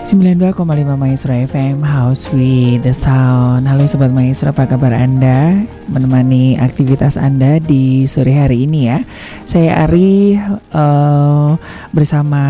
92,5 0.00 0.96
Maestro 0.96 1.36
FM 1.36 1.84
House 1.84 2.32
with 2.32 2.80
the 2.80 2.96
Sound. 2.96 3.68
Halo 3.68 3.84
Sobat 3.84 4.08
Maestro 4.08 4.48
apa 4.48 4.64
kabar 4.64 4.96
Anda? 4.96 5.60
Menemani 5.92 6.56
aktivitas 6.56 7.20
Anda 7.20 7.60
di 7.60 8.08
sore 8.08 8.32
hari 8.32 8.64
ini 8.64 8.88
ya. 8.88 9.04
Saya 9.44 9.84
Ari 9.84 10.40
uh, 10.72 11.52
bersama 11.92 12.40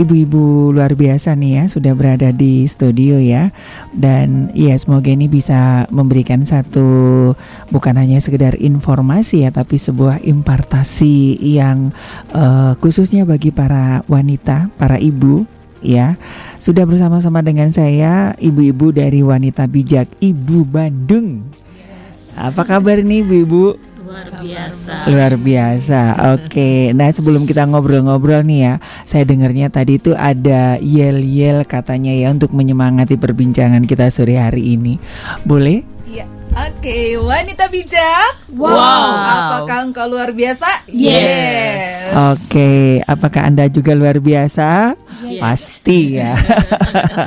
ibu-ibu 0.00 0.72
luar 0.72 0.96
biasa 0.96 1.36
nih 1.36 1.52
ya 1.60 1.64
Sudah 1.68 1.92
berada 1.92 2.32
di 2.32 2.64
studio 2.64 3.20
ya. 3.20 3.52
Dan 3.92 4.48
ya 4.56 4.72
semoga 4.80 5.12
ini 5.12 5.28
bisa 5.28 5.84
memberikan 5.92 6.48
satu 6.48 7.36
Bukan 7.68 8.00
hanya 8.00 8.24
sekedar 8.24 8.56
informasi 8.56 9.44
ya 9.44 9.52
Tapi 9.52 9.76
sebuah 9.76 10.24
impartasi 10.24 11.44
yang 11.44 11.92
uh, 12.32 12.72
khususnya 12.80 13.28
bagi 13.28 13.52
para 13.52 14.00
wanita, 14.08 14.72
para 14.80 14.96
ibu 14.96 15.44
ya. 15.84 16.16
Sudah 16.56 16.84
bersama-sama 16.88 17.44
dengan 17.44 17.70
saya 17.70 18.32
ibu-ibu 18.40 18.92
dari 18.92 19.20
Wanita 19.20 19.68
Bijak 19.68 20.08
Ibu 20.18 20.64
Bandung. 20.66 21.46
Yes. 21.76 22.36
Apa 22.36 22.64
kabar 22.64 23.00
nih 23.00 23.22
ibu-ibu? 23.24 23.76
Luar 24.06 24.28
biasa. 24.38 24.94
Luar 25.10 25.32
biasa. 25.34 26.00
Oke. 26.38 26.94
Nah, 26.94 27.10
sebelum 27.10 27.42
kita 27.42 27.66
ngobrol-ngobrol 27.66 28.46
nih 28.46 28.60
ya, 28.62 28.74
saya 29.02 29.26
dengarnya 29.26 29.66
tadi 29.68 29.98
itu 29.98 30.14
ada 30.14 30.78
yel-yel 30.78 31.66
katanya 31.66 32.14
ya 32.14 32.30
untuk 32.30 32.54
menyemangati 32.54 33.18
perbincangan 33.18 33.82
kita 33.84 34.06
sore 34.08 34.38
hari 34.38 34.78
ini. 34.78 35.02
Boleh? 35.42 35.95
Oke, 36.56 37.20
wanita 37.20 37.68
bijak. 37.68 38.48
Wow. 38.56 38.72
Apakah 38.72 39.84
engkau 39.84 40.08
luar 40.08 40.32
biasa? 40.32 40.88
Yes. 40.88 41.20
yes. 41.20 42.16
Oke, 42.32 43.04
apakah 43.04 43.52
Anda 43.52 43.68
juga 43.68 43.92
luar 43.92 44.24
biasa? 44.24 44.96
Yes. 45.28 45.40
Pasti 45.44 46.16
ya. 46.16 46.32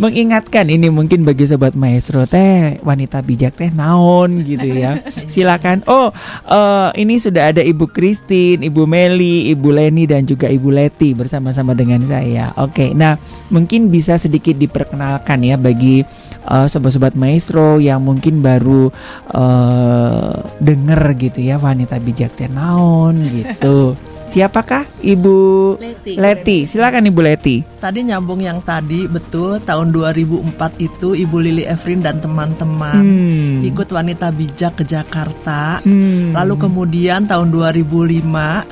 Mengingatkan 0.00 0.72
ini 0.72 0.88
mungkin 0.88 1.28
bagi 1.28 1.44
sobat 1.44 1.76
maestro 1.76 2.24
teh 2.24 2.80
wanita 2.80 3.20
bijak 3.20 3.60
teh 3.60 3.68
naon 3.68 4.40
gitu 4.40 4.64
ya. 4.64 4.96
Silakan. 5.32 5.84
Oh 5.84 6.08
uh, 6.48 6.88
ini 6.96 7.20
sudah 7.20 7.52
ada 7.52 7.60
ibu 7.60 7.84
Christine 7.84 8.64
ibu 8.64 8.88
Meli 8.88 9.52
ibu 9.52 9.68
Leni 9.68 10.08
dan 10.08 10.24
juga 10.24 10.48
ibu 10.48 10.72
Leti 10.72 11.12
bersama-sama 11.12 11.76
dengan 11.76 12.00
saya. 12.08 12.56
Oke 12.56 12.96
nah 12.96 13.20
mungkin 13.52 13.92
bisa 13.92 14.16
sedikit 14.16 14.56
diperkenalkan 14.56 15.44
ya 15.44 15.60
bagi 15.60 16.00
uh, 16.48 16.64
sobat-sobat 16.64 17.12
maestro 17.12 17.76
yang 17.76 18.00
mungkin 18.00 18.40
baru 18.40 18.88
uh, 19.36 20.32
denger 20.64 21.02
gitu 21.20 21.44
ya 21.44 21.60
wanita 21.60 22.00
bijak 22.00 22.32
teh 22.40 22.48
naon 22.48 23.20
gitu 23.28 23.94
siapakah 24.30 24.86
ibu 25.02 25.74
Leti. 25.76 26.14
Leti 26.14 26.58
silakan 26.64 27.10
ibu 27.10 27.20
Leti 27.20 27.56
Tadi 27.80 28.06
nyambung 28.06 28.38
yang 28.38 28.62
tadi 28.62 29.10
betul 29.10 29.58
tahun 29.58 29.90
2004 29.90 30.78
itu 30.78 31.16
Ibu 31.16 31.36
Lili 31.40 31.64
Evrin 31.64 32.04
dan 32.04 32.20
teman-teman 32.20 33.00
Hmm. 33.00 33.64
ikut 33.64 33.88
wanita 33.88 34.28
bijak 34.30 34.78
ke 34.78 34.84
Jakarta. 34.84 35.80
Hmm. 35.80 36.36
Lalu 36.36 36.54
kemudian 36.60 37.24
tahun 37.24 37.48
2005 37.48 38.62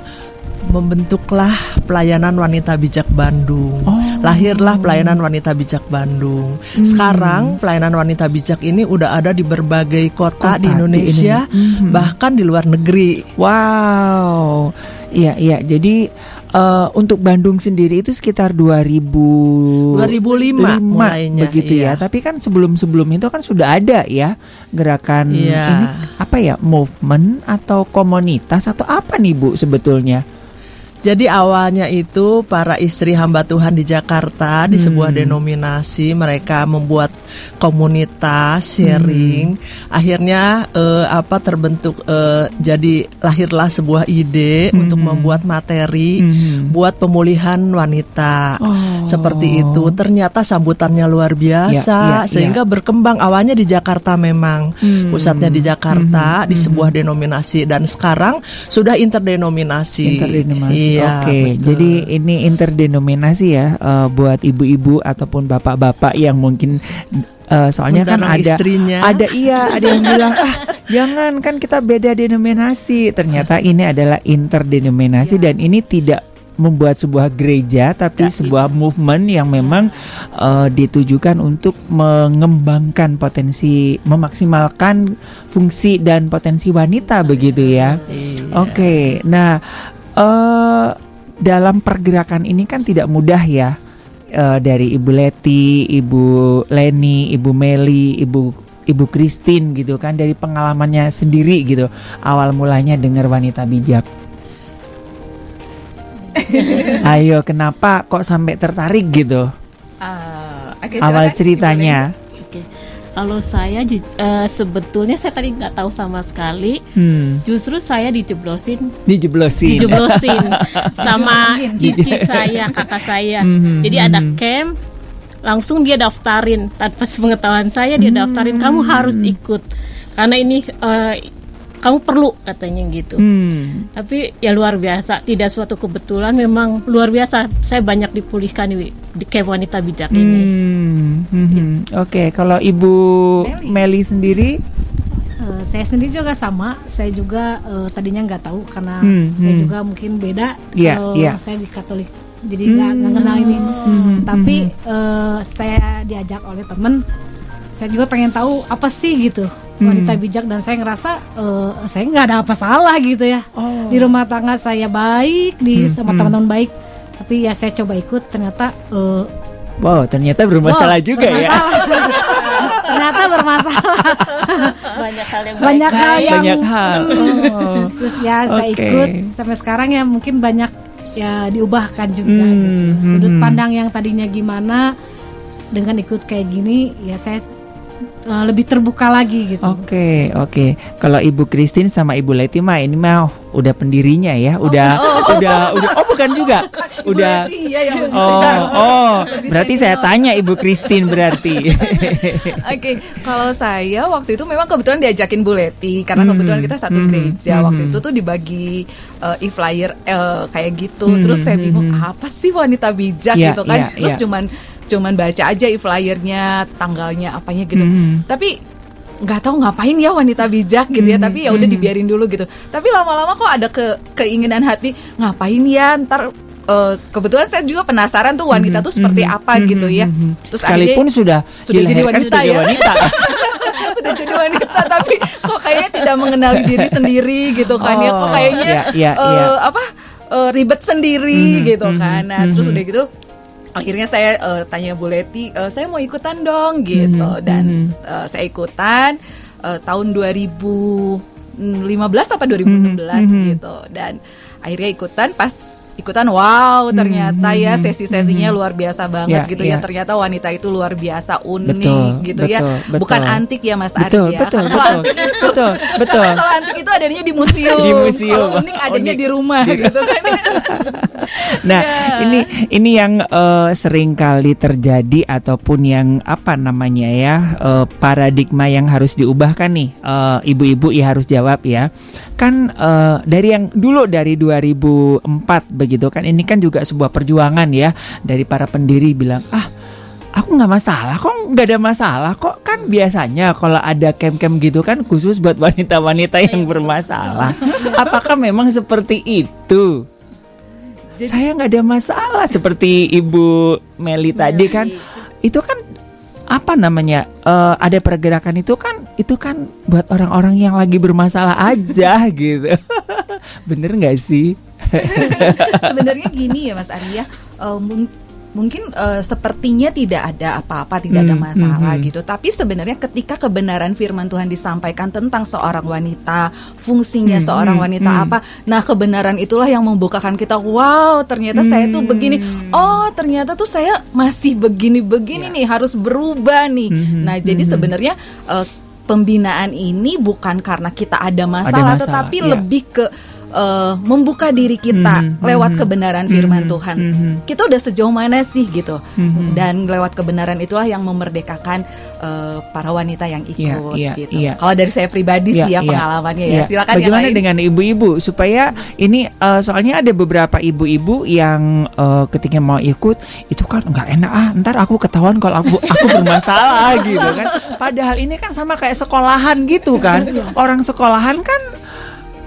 membentuklah 0.69 1.55
pelayanan 1.89 2.37
wanita 2.37 2.77
bijak 2.77 3.09
Bandung. 3.09 3.81
Oh. 3.89 3.97
Lahirlah 4.21 4.77
pelayanan 4.77 5.17
wanita 5.17 5.57
bijak 5.57 5.87
Bandung. 5.89 6.61
Hmm. 6.61 6.85
Sekarang 6.85 7.43
pelayanan 7.57 7.97
wanita 7.97 8.29
bijak 8.29 8.61
ini 8.61 8.85
udah 8.85 9.17
ada 9.17 9.33
di 9.33 9.41
berbagai 9.41 10.13
kota, 10.13 10.59
Kota 10.59 10.61
di 10.61 10.69
di 10.69 10.75
Indonesia, 10.77 11.49
Indonesia. 11.49 11.81
Mhm. 11.81 11.91
bahkan 11.95 12.33
di 12.37 12.45
luar 12.45 12.69
negeri. 12.69 13.25
Wow, 13.41 14.75
iya 15.11 15.35
iya. 15.37 15.59
Jadi 15.61 16.09
eh, 16.49 16.87
untuk 16.95 17.19
Bandung 17.19 17.59
sendiri 17.59 18.01
itu 18.01 18.11
sekitar 18.11 18.53
2000 18.53 19.99
2005 19.99 20.81
mulainya, 20.81 21.43
begitu 21.49 21.73
ya. 21.77 21.93
iya. 21.95 22.01
Tapi 22.01 22.23
kan 22.23 22.39
sebelum-sebelum 22.39 23.09
itu 23.13 23.27
kan 23.29 23.43
sudah 23.43 23.77
ada 23.77 24.05
ya 24.07 24.39
gerakan 24.71 25.35
Iya. 25.35 25.65
ini 25.69 25.87
apa 26.17 26.37
ya 26.39 26.55
movement 26.61 27.43
atau 27.45 27.85
komunitas 27.85 28.69
atau 28.69 28.85
apa 28.85 29.19
nih 29.19 29.35
Bu 29.35 29.55
sebetulnya? 29.55 30.25
Jadi 30.99 31.31
awalnya 31.31 31.87
itu 31.87 32.43
para 32.43 32.75
istri 32.75 33.15
hamba 33.15 33.47
Tuhan 33.47 33.71
di 33.73 33.87
Jakarta 33.87 34.67
di 34.67 34.75
Hmm. 34.77 34.85
sebuah 34.91 35.11
denominasi 35.15 36.11
mereka 36.13 36.67
membuat 36.67 37.15
komunitas 37.63 38.79
sharing. 38.79 39.55
Hmm. 39.55 39.93
Akhirnya 39.95 40.43
eh, 40.75 41.07
apa 41.07 41.39
terbentuk 41.39 42.03
eh, 42.03 42.51
jadi 42.59 43.07
lahirlah 43.23 43.71
sebuah 43.71 44.05
ide 44.11 44.75
Hmm. 44.75 44.87
untuk 44.87 44.99
membuat 44.99 45.47
materi 45.47 46.19
Hmm. 46.19 46.75
buat 46.75 46.99
pemulihan 46.99 47.59
wanita. 47.61 48.59
Oh. 48.59 49.07
Seperti 49.07 49.63
itu. 49.63 49.83
Ternyata 49.95 50.43
sambutannya 50.43 51.07
luar 51.07 51.33
biasa 51.33 51.99
Ya, 51.99 52.19
ya, 52.25 52.29
sehingga 52.29 52.67
berkembang 52.67 53.23
awalnya 53.23 53.55
di 53.55 53.63
Jakarta 53.63 54.19
memang. 54.19 54.75
Hmm. 54.75 55.15
Pusatnya 55.15 55.49
di 55.49 55.63
Jakarta 55.63 56.43
Hmm, 56.43 56.49
di 56.51 56.57
hmm. 56.59 56.65
sebuah 56.67 56.89
denominasi 56.91 57.65
dan 57.65 57.87
sekarang 57.87 58.43
sudah 58.69 58.99
interdenominasi. 58.99 60.19
Interdenominasi. 60.19 60.88
Iya, 60.97 61.09
Oke, 61.21 61.39
betul. 61.57 61.65
jadi 61.69 61.91
ini 62.17 62.35
interdenominasi 62.49 63.47
ya 63.53 63.67
eh, 63.77 64.07
buat 64.09 64.41
ibu-ibu 64.41 65.05
ataupun 65.05 65.45
bapak-bapak 65.45 66.17
yang 66.17 66.41
mungkin 66.41 66.81
eh, 67.49 67.71
soalnya 67.73 68.09
kan 68.09 68.21
Mendarang 68.21 68.41
ada 68.41 68.53
istrinya. 68.57 68.99
ada 69.05 69.27
iya 69.33 69.61
ada 69.73 69.87
yang 69.89 70.03
bilang 70.05 70.33
ah 70.33 70.55
jangan 70.89 71.33
kan 71.45 71.61
kita 71.61 71.79
beda 71.81 72.17
denominasi. 72.17 73.13
Ternyata 73.13 73.61
ini 73.61 73.85
adalah 73.85 74.21
interdenominasi 74.25 75.37
dan 75.37 75.61
ini 75.61 75.85
tidak 75.85 76.25
membuat 76.59 76.99
sebuah 76.99 77.31
gereja 77.39 77.95
tapi 77.95 78.27
sebuah 78.27 78.67
movement 78.67 79.31
yang 79.31 79.47
memang 79.47 79.95
eh, 80.35 80.67
ditujukan 80.69 81.39
untuk 81.39 81.79
mengembangkan 81.87 83.15
potensi 83.15 83.95
memaksimalkan 84.03 85.15
fungsi 85.47 86.03
dan 86.03 86.27
potensi 86.27 86.75
wanita 86.75 87.23
begitu 87.23 87.63
ya. 87.63 87.95
Iya. 88.11 88.59
Oke, 88.59 89.23
nah 89.23 89.63
eh 90.19 90.89
dalam 91.39 91.79
pergerakan 91.79 92.43
ini 92.43 92.67
kan 92.67 92.83
tidak 92.83 93.07
mudah 93.07 93.43
ya 93.47 93.79
Eh, 94.29 94.59
dari 94.61 94.93
Ibu 94.93 95.09
Leti, 95.09 95.89
Ibu 95.89 96.25
Leni, 96.69 97.33
Ibu 97.33 97.51
Meli, 97.57 98.21
Ibu 98.21 98.69
Ibu 98.85 99.05
Christine 99.09 99.73
gitu 99.73 99.97
kan 99.97 100.21
dari 100.21 100.37
pengalamannya 100.37 101.09
sendiri 101.09 101.65
gitu 101.65 101.89
awal 102.21 102.53
mulanya 102.53 103.01
dengar 103.01 103.25
wanita 103.25 103.65
bijak. 103.65 104.05
Ayo, 107.17 107.41
kenapa 107.41 108.05
kok 108.05 108.21
sampai 108.21 108.61
tertarik 108.61 109.09
gitu 109.13 109.49
Ah, 109.97 110.77
oke, 110.77 111.01
awal 111.01 111.33
ceritanya? 111.33 112.13
Kalau 113.19 113.43
saya 113.43 113.83
eh, 113.83 114.47
sebetulnya 114.47 115.19
saya 115.19 115.35
tadi 115.35 115.51
nggak 115.51 115.75
tahu 115.75 115.91
sama 115.91 116.23
sekali. 116.23 116.79
Hmm, 116.95 117.43
Justru 117.43 117.83
saya 117.83 118.15
dijeblosin, 118.15 118.95
dijeblosin. 119.11 119.75
dijeblosin 119.75 120.39
sama 121.11 121.59
cici 121.83 122.15
saya, 122.23 122.71
kakak 122.71 123.03
saya. 123.03 123.43
Mhm, 123.43 123.83
Jadi 123.83 123.97
ada 123.99 124.23
mhm. 124.23 124.39
camp, 124.39 124.79
langsung 125.43 125.83
dia 125.83 125.99
daftarin 125.99 126.71
tanpa 126.79 127.07
pengetahuan 127.07 127.71
saya 127.71 127.99
dia 127.99 128.11
daftarin 128.11 128.59
kamu 128.59 128.87
harus 128.87 129.15
ikut 129.19 129.63
karena 130.19 130.35
ini 130.35 130.67
eh, 130.67 131.15
kamu 131.79 131.99
perlu 132.03 132.35
katanya 132.45 132.83
gitu. 132.93 133.17
Hmm. 133.17 133.89
Tapi 133.95 134.37
ya 134.43 134.51
luar 134.53 134.77
biasa, 134.77 135.23
tidak 135.23 135.49
suatu 135.49 135.79
kebetulan 135.79 136.35
memang 136.35 136.85
luar 136.91 137.09
biasa. 137.09 137.49
Saya 137.63 137.81
banyak 137.81 138.13
dipulihkan 138.13 138.71
di, 138.75 138.91
di 138.93 139.25
camp 139.25 139.49
wanita 139.51 139.81
bijak 139.81 140.11
ini. 140.13 140.41
Hmm, 140.43 141.11
mhm. 141.31 141.67
Oke, 141.97 142.31
kalau 142.35 142.59
Ibu 142.59 142.95
Meli, 143.65 144.03
sendiri, 144.05 144.61
Eh, 145.39 145.63
saya 145.63 145.85
sendiri 145.87 146.11
juga 146.11 146.35
sama. 146.35 146.77
Saya 146.85 147.15
juga 147.15 147.63
eh, 147.63 147.89
tadinya 147.95 148.27
nggak 148.27 148.43
tahu 148.43 148.61
karena 148.69 148.99
Hmm, 148.99 149.39
saya 149.39 149.55
hmm. 149.55 149.63
juga 149.63 149.77
mungkin 149.87 150.11
beda. 150.19 150.49
Iya, 150.75 150.95
Kalau 150.99 151.13
iya. 151.15 151.33
saya 151.39 151.57
di 151.63 151.69
Katolik, 151.71 152.11
jadi 152.43 152.65
nggak 152.75 152.91
nggak 152.99 153.13
kenal 153.15 153.37
ini. 153.39 153.57
Mhm, 153.63 154.15
Tapi 154.27 154.57
eh, 154.69 155.39
saya 155.47 156.03
diajak 156.03 156.43
oleh 156.43 156.67
temen. 156.67 157.07
Saya 157.71 157.89
juga 157.95 158.11
pengen 158.11 158.35
tahu 158.35 158.67
apa 158.67 158.91
sih 158.91 159.15
gitu 159.31 159.47
wanita 159.81 160.13
bijak 160.15 160.45
dan 160.45 160.59
saya 160.59 160.77
ngerasa 160.77 161.11
eh, 161.35 161.71
saya 161.85 162.03
nggak 162.05 162.25
ada 162.25 162.37
apa 162.41 162.53
salah 162.53 162.97
gitu 162.97 163.23
ya 163.23 163.41
Oh. 163.53 163.87
di 163.87 163.97
rumah 163.97 164.25
tangga 164.25 164.55
saya 164.55 164.87
baik 164.87 165.57
di 165.57 165.75
Hmm, 165.81 165.89
sama 165.89 166.11
hmm. 166.11 166.19
teman-teman 166.19 166.49
baik 166.49 166.71
tapi 167.17 167.35
ya 167.43 167.53
saya 167.53 167.71
coba 167.73 167.95
ikut 167.95 168.23
ternyata 168.27 168.71
eh, 168.89 169.25
Wow, 169.79 170.03
ternyata 170.05 170.43
bermasalah 170.43 170.99
wow, 170.99 171.07
juga 171.07 171.23
ya. 171.31 171.55
bermasalah. 171.55 172.83
ternyata 172.89 173.23
bermasalah 173.31 173.93
banyak 174.99 175.27
hal 175.29 175.43
yang 175.45 175.57
Banyak 175.57 175.93
baik. 175.93 176.03
hal 176.03 176.17
yang- 176.19 176.43
Banyak 176.43 176.63
hal. 176.65 177.01
Oh. 177.55 177.83
terus 177.95 178.15
ya 178.19 178.37
saya 178.45 178.67
Oke. 178.67 178.83
ikut 178.83 179.09
sampai 179.33 179.55
sekarang 179.55 179.89
ya 179.91 180.03
mungkin 180.03 180.39
banyak 180.39 180.67
ya 181.15 181.47
diubahkan 181.47 182.11
juga 182.11 182.43
Hmm, 182.43 182.59
gitu. 182.59 182.75
sudut 183.05 183.23
hmm, 183.25 183.33
hmm. 183.33 183.45
pandang 183.45 183.71
yang 183.73 183.89
tadinya 183.89 184.27
gimana 184.27 184.99
dengan 185.71 185.95
ikut 185.97 186.25
kayak 186.25 186.47
gini 186.49 186.79
ya 187.01 187.15
saya 187.15 187.39
eh, 188.01 188.43
lebih 188.45 188.65
terbuka 188.65 189.07
lagi 189.07 189.57
gitu 189.57 189.63
Oke, 189.63 190.31
oke. 190.33 190.67
Kalau 190.97 191.19
Ibu 191.19 191.45
Christine 191.45 191.89
sama 191.89 192.15
Ibu 192.15 192.33
Leti 192.33 192.59
mah 192.59 192.79
ini 192.79 192.95
mah 192.95 193.27
udah 193.49 193.73
pendirinya 193.73 194.33
ya, 194.33 194.57
udah 194.57 194.91
udah 195.35 195.59
udah 195.73 195.91
oh 195.97 196.05
bukan 196.07 196.31
juga. 196.33 196.59
udah 197.11 197.49
Iya 197.49 197.81
yang 197.89 198.11
Oh, 198.11 198.43
oh, 198.75 199.15
berarti 199.47 199.75
saya 199.75 199.97
tanya 199.99 200.33
Ibu 200.33 200.55
Christine 200.55 201.07
berarti. 201.07 201.73
Oke, 202.73 202.91
kalau 203.23 203.51
saya 203.53 204.05
waktu 204.05 204.37
itu 204.37 204.45
memang 204.45 204.67
kebetulan 204.67 205.01
diajakin 205.01 205.41
Bu 205.41 205.53
Leti 205.55 206.03
karena 206.03 206.23
Hmm, 206.23 206.37
kebetulan 206.37 206.61
kita 206.61 206.77
satu 206.77 206.99
hmm, 206.99 207.09
gereja. 207.09 207.55
hmm. 207.57 207.65
Waktu 207.65 207.83
itu 207.89 207.99
tuh 207.99 208.13
dibagi 208.13 208.69
uh, 209.19 209.37
e-flyer 209.41 209.97
uh, 210.05 210.45
kayak 210.51 210.73
gitu. 210.77 211.09
Hmm, 211.09 211.23
Terus 211.25 211.41
saya 211.41 211.57
hmm, 211.57 211.65
bingung 211.65 211.89
hmm. 211.89 212.05
apa 212.05 212.27
sih 212.29 212.53
wanita 212.53 212.93
bijak 212.93 213.35
Iya, 213.35 213.53
gitu 213.53 213.63
kan. 213.65 213.79
iya, 213.79 213.97
Terus 213.97 214.13
iya. 214.13 214.21
cuman 214.21 214.43
cuman 214.89 215.13
baca 215.13 215.43
aja 215.45 215.67
e-flyernya, 215.67 216.45
tanggalnya 216.75 217.35
apanya 217.35 217.65
gitu. 217.65 217.81
Hmm. 217.81 218.25
Tapi 218.25 218.59
nggak 219.19 219.41
tahu 219.41 219.59
ngapain 219.59 219.97
ya 219.97 220.11
wanita 220.11 220.47
bijak 220.47 220.89
gitu 220.89 221.03
ya 221.05 221.19
Hmm, 221.19 221.27
tapi 221.27 221.39
ya 221.43 221.51
udah 221.51 221.61
hmm. 221.61 221.75
dibiarin 221.75 222.07
dulu 222.07 222.31
gitu 222.31 222.47
tapi 222.71 222.87
lama-lama 222.87 223.35
kok 223.35 223.51
ada 223.51 223.67
ke 223.67 223.83
keinginan 224.15 224.63
hati 224.63 224.95
ngapain 225.19 225.59
ya 225.67 225.99
ntar 225.99 226.31
uh, 226.65 226.95
kebetulan 227.11 227.51
saya 227.51 227.67
juga 227.67 227.83
penasaran 227.83 228.39
tuh 228.39 228.47
wanita 228.47 228.79
tuh 228.79 228.95
seperti 228.95 229.27
Mhm, 229.27 229.35
apa 229.35 229.53
mhm, 229.57 229.65
gitu 229.67 229.87
ya 229.91 230.07
mhm. 230.07 230.39
terus 230.47 230.63
Sekalipun 230.63 230.87
akhirnya- 231.03 231.11
sudah 231.11 231.41
sudah 231.59 231.83
jadi 231.83 232.03
wanita 232.05 232.39
ya. 232.41 232.57
wanita. 232.57 232.93
sudah 233.99 234.13
jadi 234.15 234.35
wanita 234.39 234.79
tapi 234.87 235.15
kok 235.19 235.59
kayaknya 235.59 235.91
tidak 235.93 236.15
mengenali 236.17 236.61
diri 236.63 236.87
sendiri 236.95 237.43
gitu 237.57 237.75
kan 237.75 237.99
ya 237.99 238.11
kok 238.13 238.23
Oh, 238.23 238.31
kayaknya 238.31 238.71
iya, 238.71 238.83
iya, 238.95 239.11
eh, 239.13 239.31
iya. 239.35 239.47
apa 239.67 239.83
eh, 240.31 240.49
ribet 240.55 240.81
sendiri 240.81 241.59
Mhm, 241.59 241.67
gitu 241.67 241.87
mhm, 241.91 241.99
kan 241.99 242.23
nah 242.23 242.47
terus 242.47 242.67
mhm. 242.67 242.73
udah 242.73 242.85
gitu 242.87 243.03
akhirnya 243.81 244.07
saya 244.11 244.31
eh, 244.37 244.63
tanya 244.69 244.93
Bu 244.99 245.07
Leti 245.11 245.51
eh, 245.51 245.71
saya 245.71 245.87
mau 245.87 246.01
ikutan 246.03 246.45
dong 246.45 246.85
gitu. 246.85 247.29
Mhm, 247.39 247.45
dan 247.45 247.65
mhm. 247.67 247.89
eh, 248.05 248.27
saya 248.29 248.45
ikutan 248.45 249.19
eh, 249.65 249.79
tahun 249.83 250.13
2015 250.15 252.35
apa 252.35 252.45
2016 252.47 252.99
Mhm, 252.99 253.45
gitu. 253.55 253.77
Dan 253.91 254.21
akhirnya 254.63 254.89
ikutan 254.91 255.31
pas 255.35 255.83
ikutan 255.99 256.31
wow 256.31 256.87
ternyata 256.95 257.59
ya 257.59 257.75
mhm, 257.75 257.83
sesi-sesinya 257.83 258.49
mhm. 258.49 258.55
luar 258.55 258.73
biasa 258.73 259.11
banget 259.11 259.27
Ya, 259.29 259.51
gitu 259.51 259.63
ya 259.67 259.77
ya. 259.77 259.79
ternyata 259.83 260.15
wanita 260.15 260.49
itu 260.55 260.71
luar 260.71 260.95
biasa 260.95 261.43
unik 261.43 261.77
Betul, 261.77 262.07
gitu 262.23 262.43
ya 262.47 262.61
betul, 262.63 262.77
betul. 262.87 263.01
bukan 263.03 263.21
antik 263.27 263.61
ya 263.61 263.75
Mas 263.75 263.91
Betul, 263.93 264.31
Ari 264.31 264.35
ya 264.35 264.41
betul, 264.47 264.65
betul, 264.71 264.97
betul, 265.43 265.71
betul. 266.07 266.23
Karena 266.23 266.39
kalau 266.39 266.53
antik 266.55 266.77
itu 266.79 266.91
adanya 266.95 267.23
di 267.23 267.33
museum, 267.35 267.79
Di 267.83 267.93
museum. 267.93 268.31
kalau 268.31 268.49
unik 268.63 268.77
adanya 268.79 269.13
Unik. 269.13 269.21
di 269.21 269.27
rumah 269.27 269.63
gitu 269.67 270.01
kan 270.01 270.23
Nah, 271.69 271.83
Ya. 271.89 272.25
ini 272.25 272.41
ini 272.73 272.91
yang 272.97 273.21
eh, 273.21 273.71
sering 273.73 274.17
kali 274.17 274.57
terjadi 274.57 275.25
ataupun 275.29 275.85
yang 275.85 276.09
apa 276.25 276.57
namanya 276.57 277.09
ya 277.09 277.37
eh, 277.59 277.85
paradigma 278.01 278.65
yang 278.67 278.89
harus 278.89 279.13
diubahkan 279.15 279.71
nih, 279.71 279.91
Eh, 279.99 280.39
ibu-ibu 280.47 280.89
ya 280.89 281.13
harus 281.13 281.27
jawab 281.27 281.61
ya. 281.65 281.93
Kan 282.35 282.71
eh, 282.71 283.17
dari 283.25 283.49
yang 283.51 283.69
dulu 283.71 284.07
dari 284.07 284.37
2004 284.37 285.69
begitu 285.89 286.13
kan, 286.13 286.29
ini 286.29 286.45
kan 286.45 286.61
juga 286.61 286.85
sebuah 286.85 287.09
perjuangan 287.09 287.73
ya 287.73 287.97
dari 288.21 288.45
para 288.45 288.69
pendiri 288.69 289.17
bilang 289.17 289.41
ah 289.49 289.73
aku 290.37 290.55
nggak 290.55 290.71
masalah 290.71 291.17
kok 291.17 291.35
nggak 291.53 291.67
ada 291.67 291.79
masalah 291.81 292.33
kok. 292.37 292.61
Kan 292.63 292.87
biasanya 292.87 293.57
kalau 293.57 293.81
ada 293.81 294.13
camp-camp 294.13 294.61
gitu 294.61 294.81
kan 294.85 295.03
khusus 295.03 295.41
buat 295.41 295.57
wanita-wanita 295.57 296.39
yang 296.45 296.69
bermasalah. 296.69 297.57
Apakah 297.97 298.37
memang 298.37 298.69
seperti 298.69 299.25
itu? 299.25 300.05
Saya 301.19 301.51
nggak 301.57 301.75
ada 301.75 301.83
masalah 301.83 302.47
seperti 302.47 303.11
Ibu 303.11 303.81
Meli. 303.99 304.31
tadi 304.31 304.67
kan. 304.71 304.87
Itu 305.43 305.59
kan 305.65 305.81
apa 306.49 306.79
namanya 306.79 307.29
eh, 307.45 307.75
ada 307.77 307.99
pergerakan 308.01 308.57
itu 308.65 308.73
kan 308.79 309.05
itu 309.21 309.37
kan 309.37 309.69
buat 309.85 310.09
orang-orang 310.09 310.57
yang 310.57 310.79
lagi 310.79 311.01
bermasalah 311.01 311.59
aja 311.59 312.25
gitu. 312.33 312.77
Bener 313.67 313.91
nggak 313.97 314.19
sih 314.21 314.68
sebenarnya 315.89 316.29
gini 316.29 316.61
ya 316.69 316.75
Mas 316.75 316.91
Arya 316.91 317.25
eh, 317.57 317.79
mung- 317.79 318.11
mungkin 318.49 318.89
eh, 318.91 319.21
sepertinya 319.21 319.93
tidak 319.93 320.35
ada 320.35 320.59
apa-apa 320.59 321.05
tidak 321.05 321.21
ada 321.21 321.37
Hmm, 321.37 321.45
masalah 321.45 321.79
hmm, 321.85 322.01
hmm. 322.01 322.07
gitu 322.09 322.21
tapi 322.25 322.49
sebenarnya 322.49 322.97
ketika 322.99 323.37
kebenaran 323.37 323.93
firman 323.93 324.25
Tuhan 324.25 324.49
disampaikan 324.49 325.13
tentang 325.13 325.45
seorang 325.45 325.85
wanita 325.85 326.49
fungsinya 326.77 327.39
Hmm, 327.39 327.45
seorang 327.45 327.77
hmm, 327.77 327.85
wanita 327.85 328.11
hmm. 328.11 328.25
apa 328.25 328.39
nah 328.65 328.81
kebenaran 328.81 329.37
itulah 329.37 329.69
yang 329.69 329.85
membukakan 329.85 330.35
kita 330.35 330.57
wow 330.57 331.21
ternyata 331.23 331.61
saya 331.63 331.87
tuh 331.87 332.01
Hmm. 332.01 332.09
begini 332.09 332.37
oh 332.73 333.07
ternyata 333.13 333.53
tuh 333.53 333.69
saya 333.69 334.01
masih 334.11 334.57
begini-begini 334.57 335.53
nih 335.53 335.65
harus 335.69 335.93
berubah 335.93 336.73
nih 336.73 336.89
Hmm, 336.89 337.29
nah 337.29 337.37
jadi 337.37 337.63
hmm. 337.63 337.71
sebenarnya 337.71 338.13
eh, 338.49 338.67
pembinaan 339.05 339.73
ini 339.73 340.17
bukan 340.17 340.61
karena 340.61 340.89
kita 340.91 341.17
ada 341.17 341.45
masalah, 341.45 341.97
masalah, 341.97 342.01
tetapi 342.01 342.37
iya. 342.41 342.49
lebih 342.53 342.83
ke 342.87 343.05
eh, 343.49 343.93
membuka 343.99 344.49
diri 344.51 344.77
kita 344.77 345.21
Mhm, 345.21 345.41
lewat 345.41 345.73
mhm, 345.73 345.79
kebenaran 345.79 346.27
firman 346.27 346.65
mhm, 346.65 346.71
Tuhan. 346.71 346.97
mhm. 346.97 347.33
Kita 347.45 347.65
udah 347.65 347.81
sejauh 347.81 348.11
mana 348.11 348.41
sih 348.43 348.65
gitu? 348.65 349.01
Mhm. 349.15 349.53
Dan 349.53 349.75
lewat 349.85 350.13
kebenaran 350.13 350.59
itulah 350.59 350.85
yang 350.85 351.01
memerdekakan 351.01 351.83
eh, 352.19 352.59
para 352.69 352.91
wanita 352.91 353.25
yang 353.25 353.43
ikut 353.43 353.95
Iya, 353.95 353.95
iya, 353.95 354.13
gitu. 354.17 354.35
iya. 354.35 354.53
Kalau 354.55 354.75
dari 354.75 354.91
saya 354.91 355.07
pribadi 355.07 355.55
Iya, 355.55 355.65
sih 355.65 355.71
ya 355.71 355.81
iya. 355.81 355.87
pengalamannya 355.87 356.47
ya. 356.47 356.55
Iya. 356.55 356.63
Silakan 356.67 356.95
Bagaimana 356.99 357.29
dengan 357.31 357.57
ibu-ibu 357.57 358.11
supaya 358.19 358.63
ini 358.97 359.27
eh, 359.27 359.61
soalnya 359.61 360.03
ada 360.03 360.11
beberapa 360.11 360.59
ibu-ibu 360.59 361.23
yang 361.23 361.87
eh, 361.89 362.25
ketika 362.29 362.59
mau 362.59 362.77
ikut 362.77 363.17
itu 363.47 363.63
kan 363.65 363.81
nggak 363.83 364.09
enak 364.15 364.31
ah 364.31 364.49
ntar 364.57 364.75
aku 364.77 364.99
ketahuan 364.99 365.39
kalau 365.39 365.63
aku 365.63 365.79
aku 365.79 366.07
bermasalah 366.17 366.99
gitu 367.01 367.29
kan. 367.35 367.47
Padahal 367.77 368.19
ini 368.19 368.35
kan 368.35 368.51
sama 368.51 368.75
kayak 368.75 368.99
sekolahan 368.99 369.63
gitu 369.65 369.97
kan. 369.97 370.27
Orang 370.53 370.83
sekolahan 370.83 371.39
kan 371.41 371.61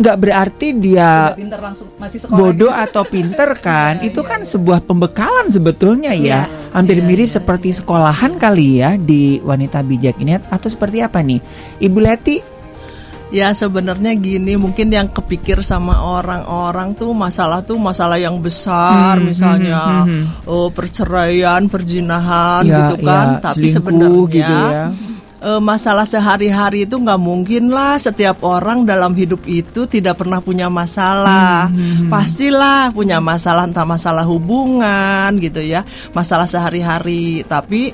nggak 0.01 0.17
berarti 0.17 0.67
dia 0.73 1.37
pinter 1.37 1.61
langsung 1.61 1.93
masih 1.95 2.17
sekolah. 2.17 2.37
bodoh 2.41 2.73
atau 2.73 3.05
pinter 3.05 3.53
kan? 3.65 4.01
Itu 4.01 4.25
kan 4.25 4.41
sebuah 4.41 4.81
pembekalan 4.81 5.47
sebetulnya 5.47 6.11
ya. 6.11 6.49
Hampir 6.73 6.99
mirip 6.99 7.29
seperti 7.29 7.69
sekolahan 7.69 8.41
kali 8.41 8.81
ya 8.81 8.97
di 8.97 9.37
wanita 9.39 9.85
bijak 9.85 10.17
ini. 10.17 10.41
Atau 10.49 10.67
seperti 10.67 11.05
apa 11.05 11.21
nih? 11.21 11.37
Ibu 11.77 11.99
Leti? 12.01 12.37
Ya 13.31 13.55
sebenarnya 13.55 14.11
gini 14.19 14.59
mungkin 14.59 14.91
yang 14.91 15.07
kepikir 15.07 15.63
sama 15.63 16.03
orang-orang 16.03 16.91
tuh 16.99 17.15
masalah 17.15 17.63
tuh 17.63 17.79
masalah 17.79 18.19
yang 18.19 18.43
besar 18.43 19.15
Hmm, 19.15 19.31
misalnya 19.31 20.03
hmm, 20.03 20.07
hmm, 20.11 20.23
oh, 20.51 20.67
perceraian, 20.67 21.63
perjinahan 21.71 22.67
Ya, 22.67 22.91
gitu 22.91 23.07
kan. 23.07 23.39
ya, 23.39 23.43
Tapi 23.47 23.67
sebenarnya 23.71 24.27
gitu 24.27 24.51
ya. 24.51 24.85
Eh, 25.41 25.61
masalah 25.61 26.05
sehari-hari 26.05 26.85
itu 26.85 26.95
nggak 26.95 27.21
mungkin 27.21 27.73
lah 27.73 27.97
setiap 27.97 28.45
orang 28.45 28.85
dalam 28.85 29.17
hidup 29.17 29.41
itu 29.49 29.89
tidak 29.89 30.21
pernah 30.21 30.39
punya 30.39 30.69
masalah. 30.69 31.67
Hmm, 31.67 32.07
Pastilah 32.07 32.93
punya 32.93 33.17
masalah 33.17 33.65
entah 33.65 33.85
masalah 33.85 34.23
hubungan 34.23 35.33
gitu 35.41 35.59
ya, 35.59 35.81
masalah 36.13 36.45
sehari-hari. 36.45 37.41
Tapi 37.49 37.91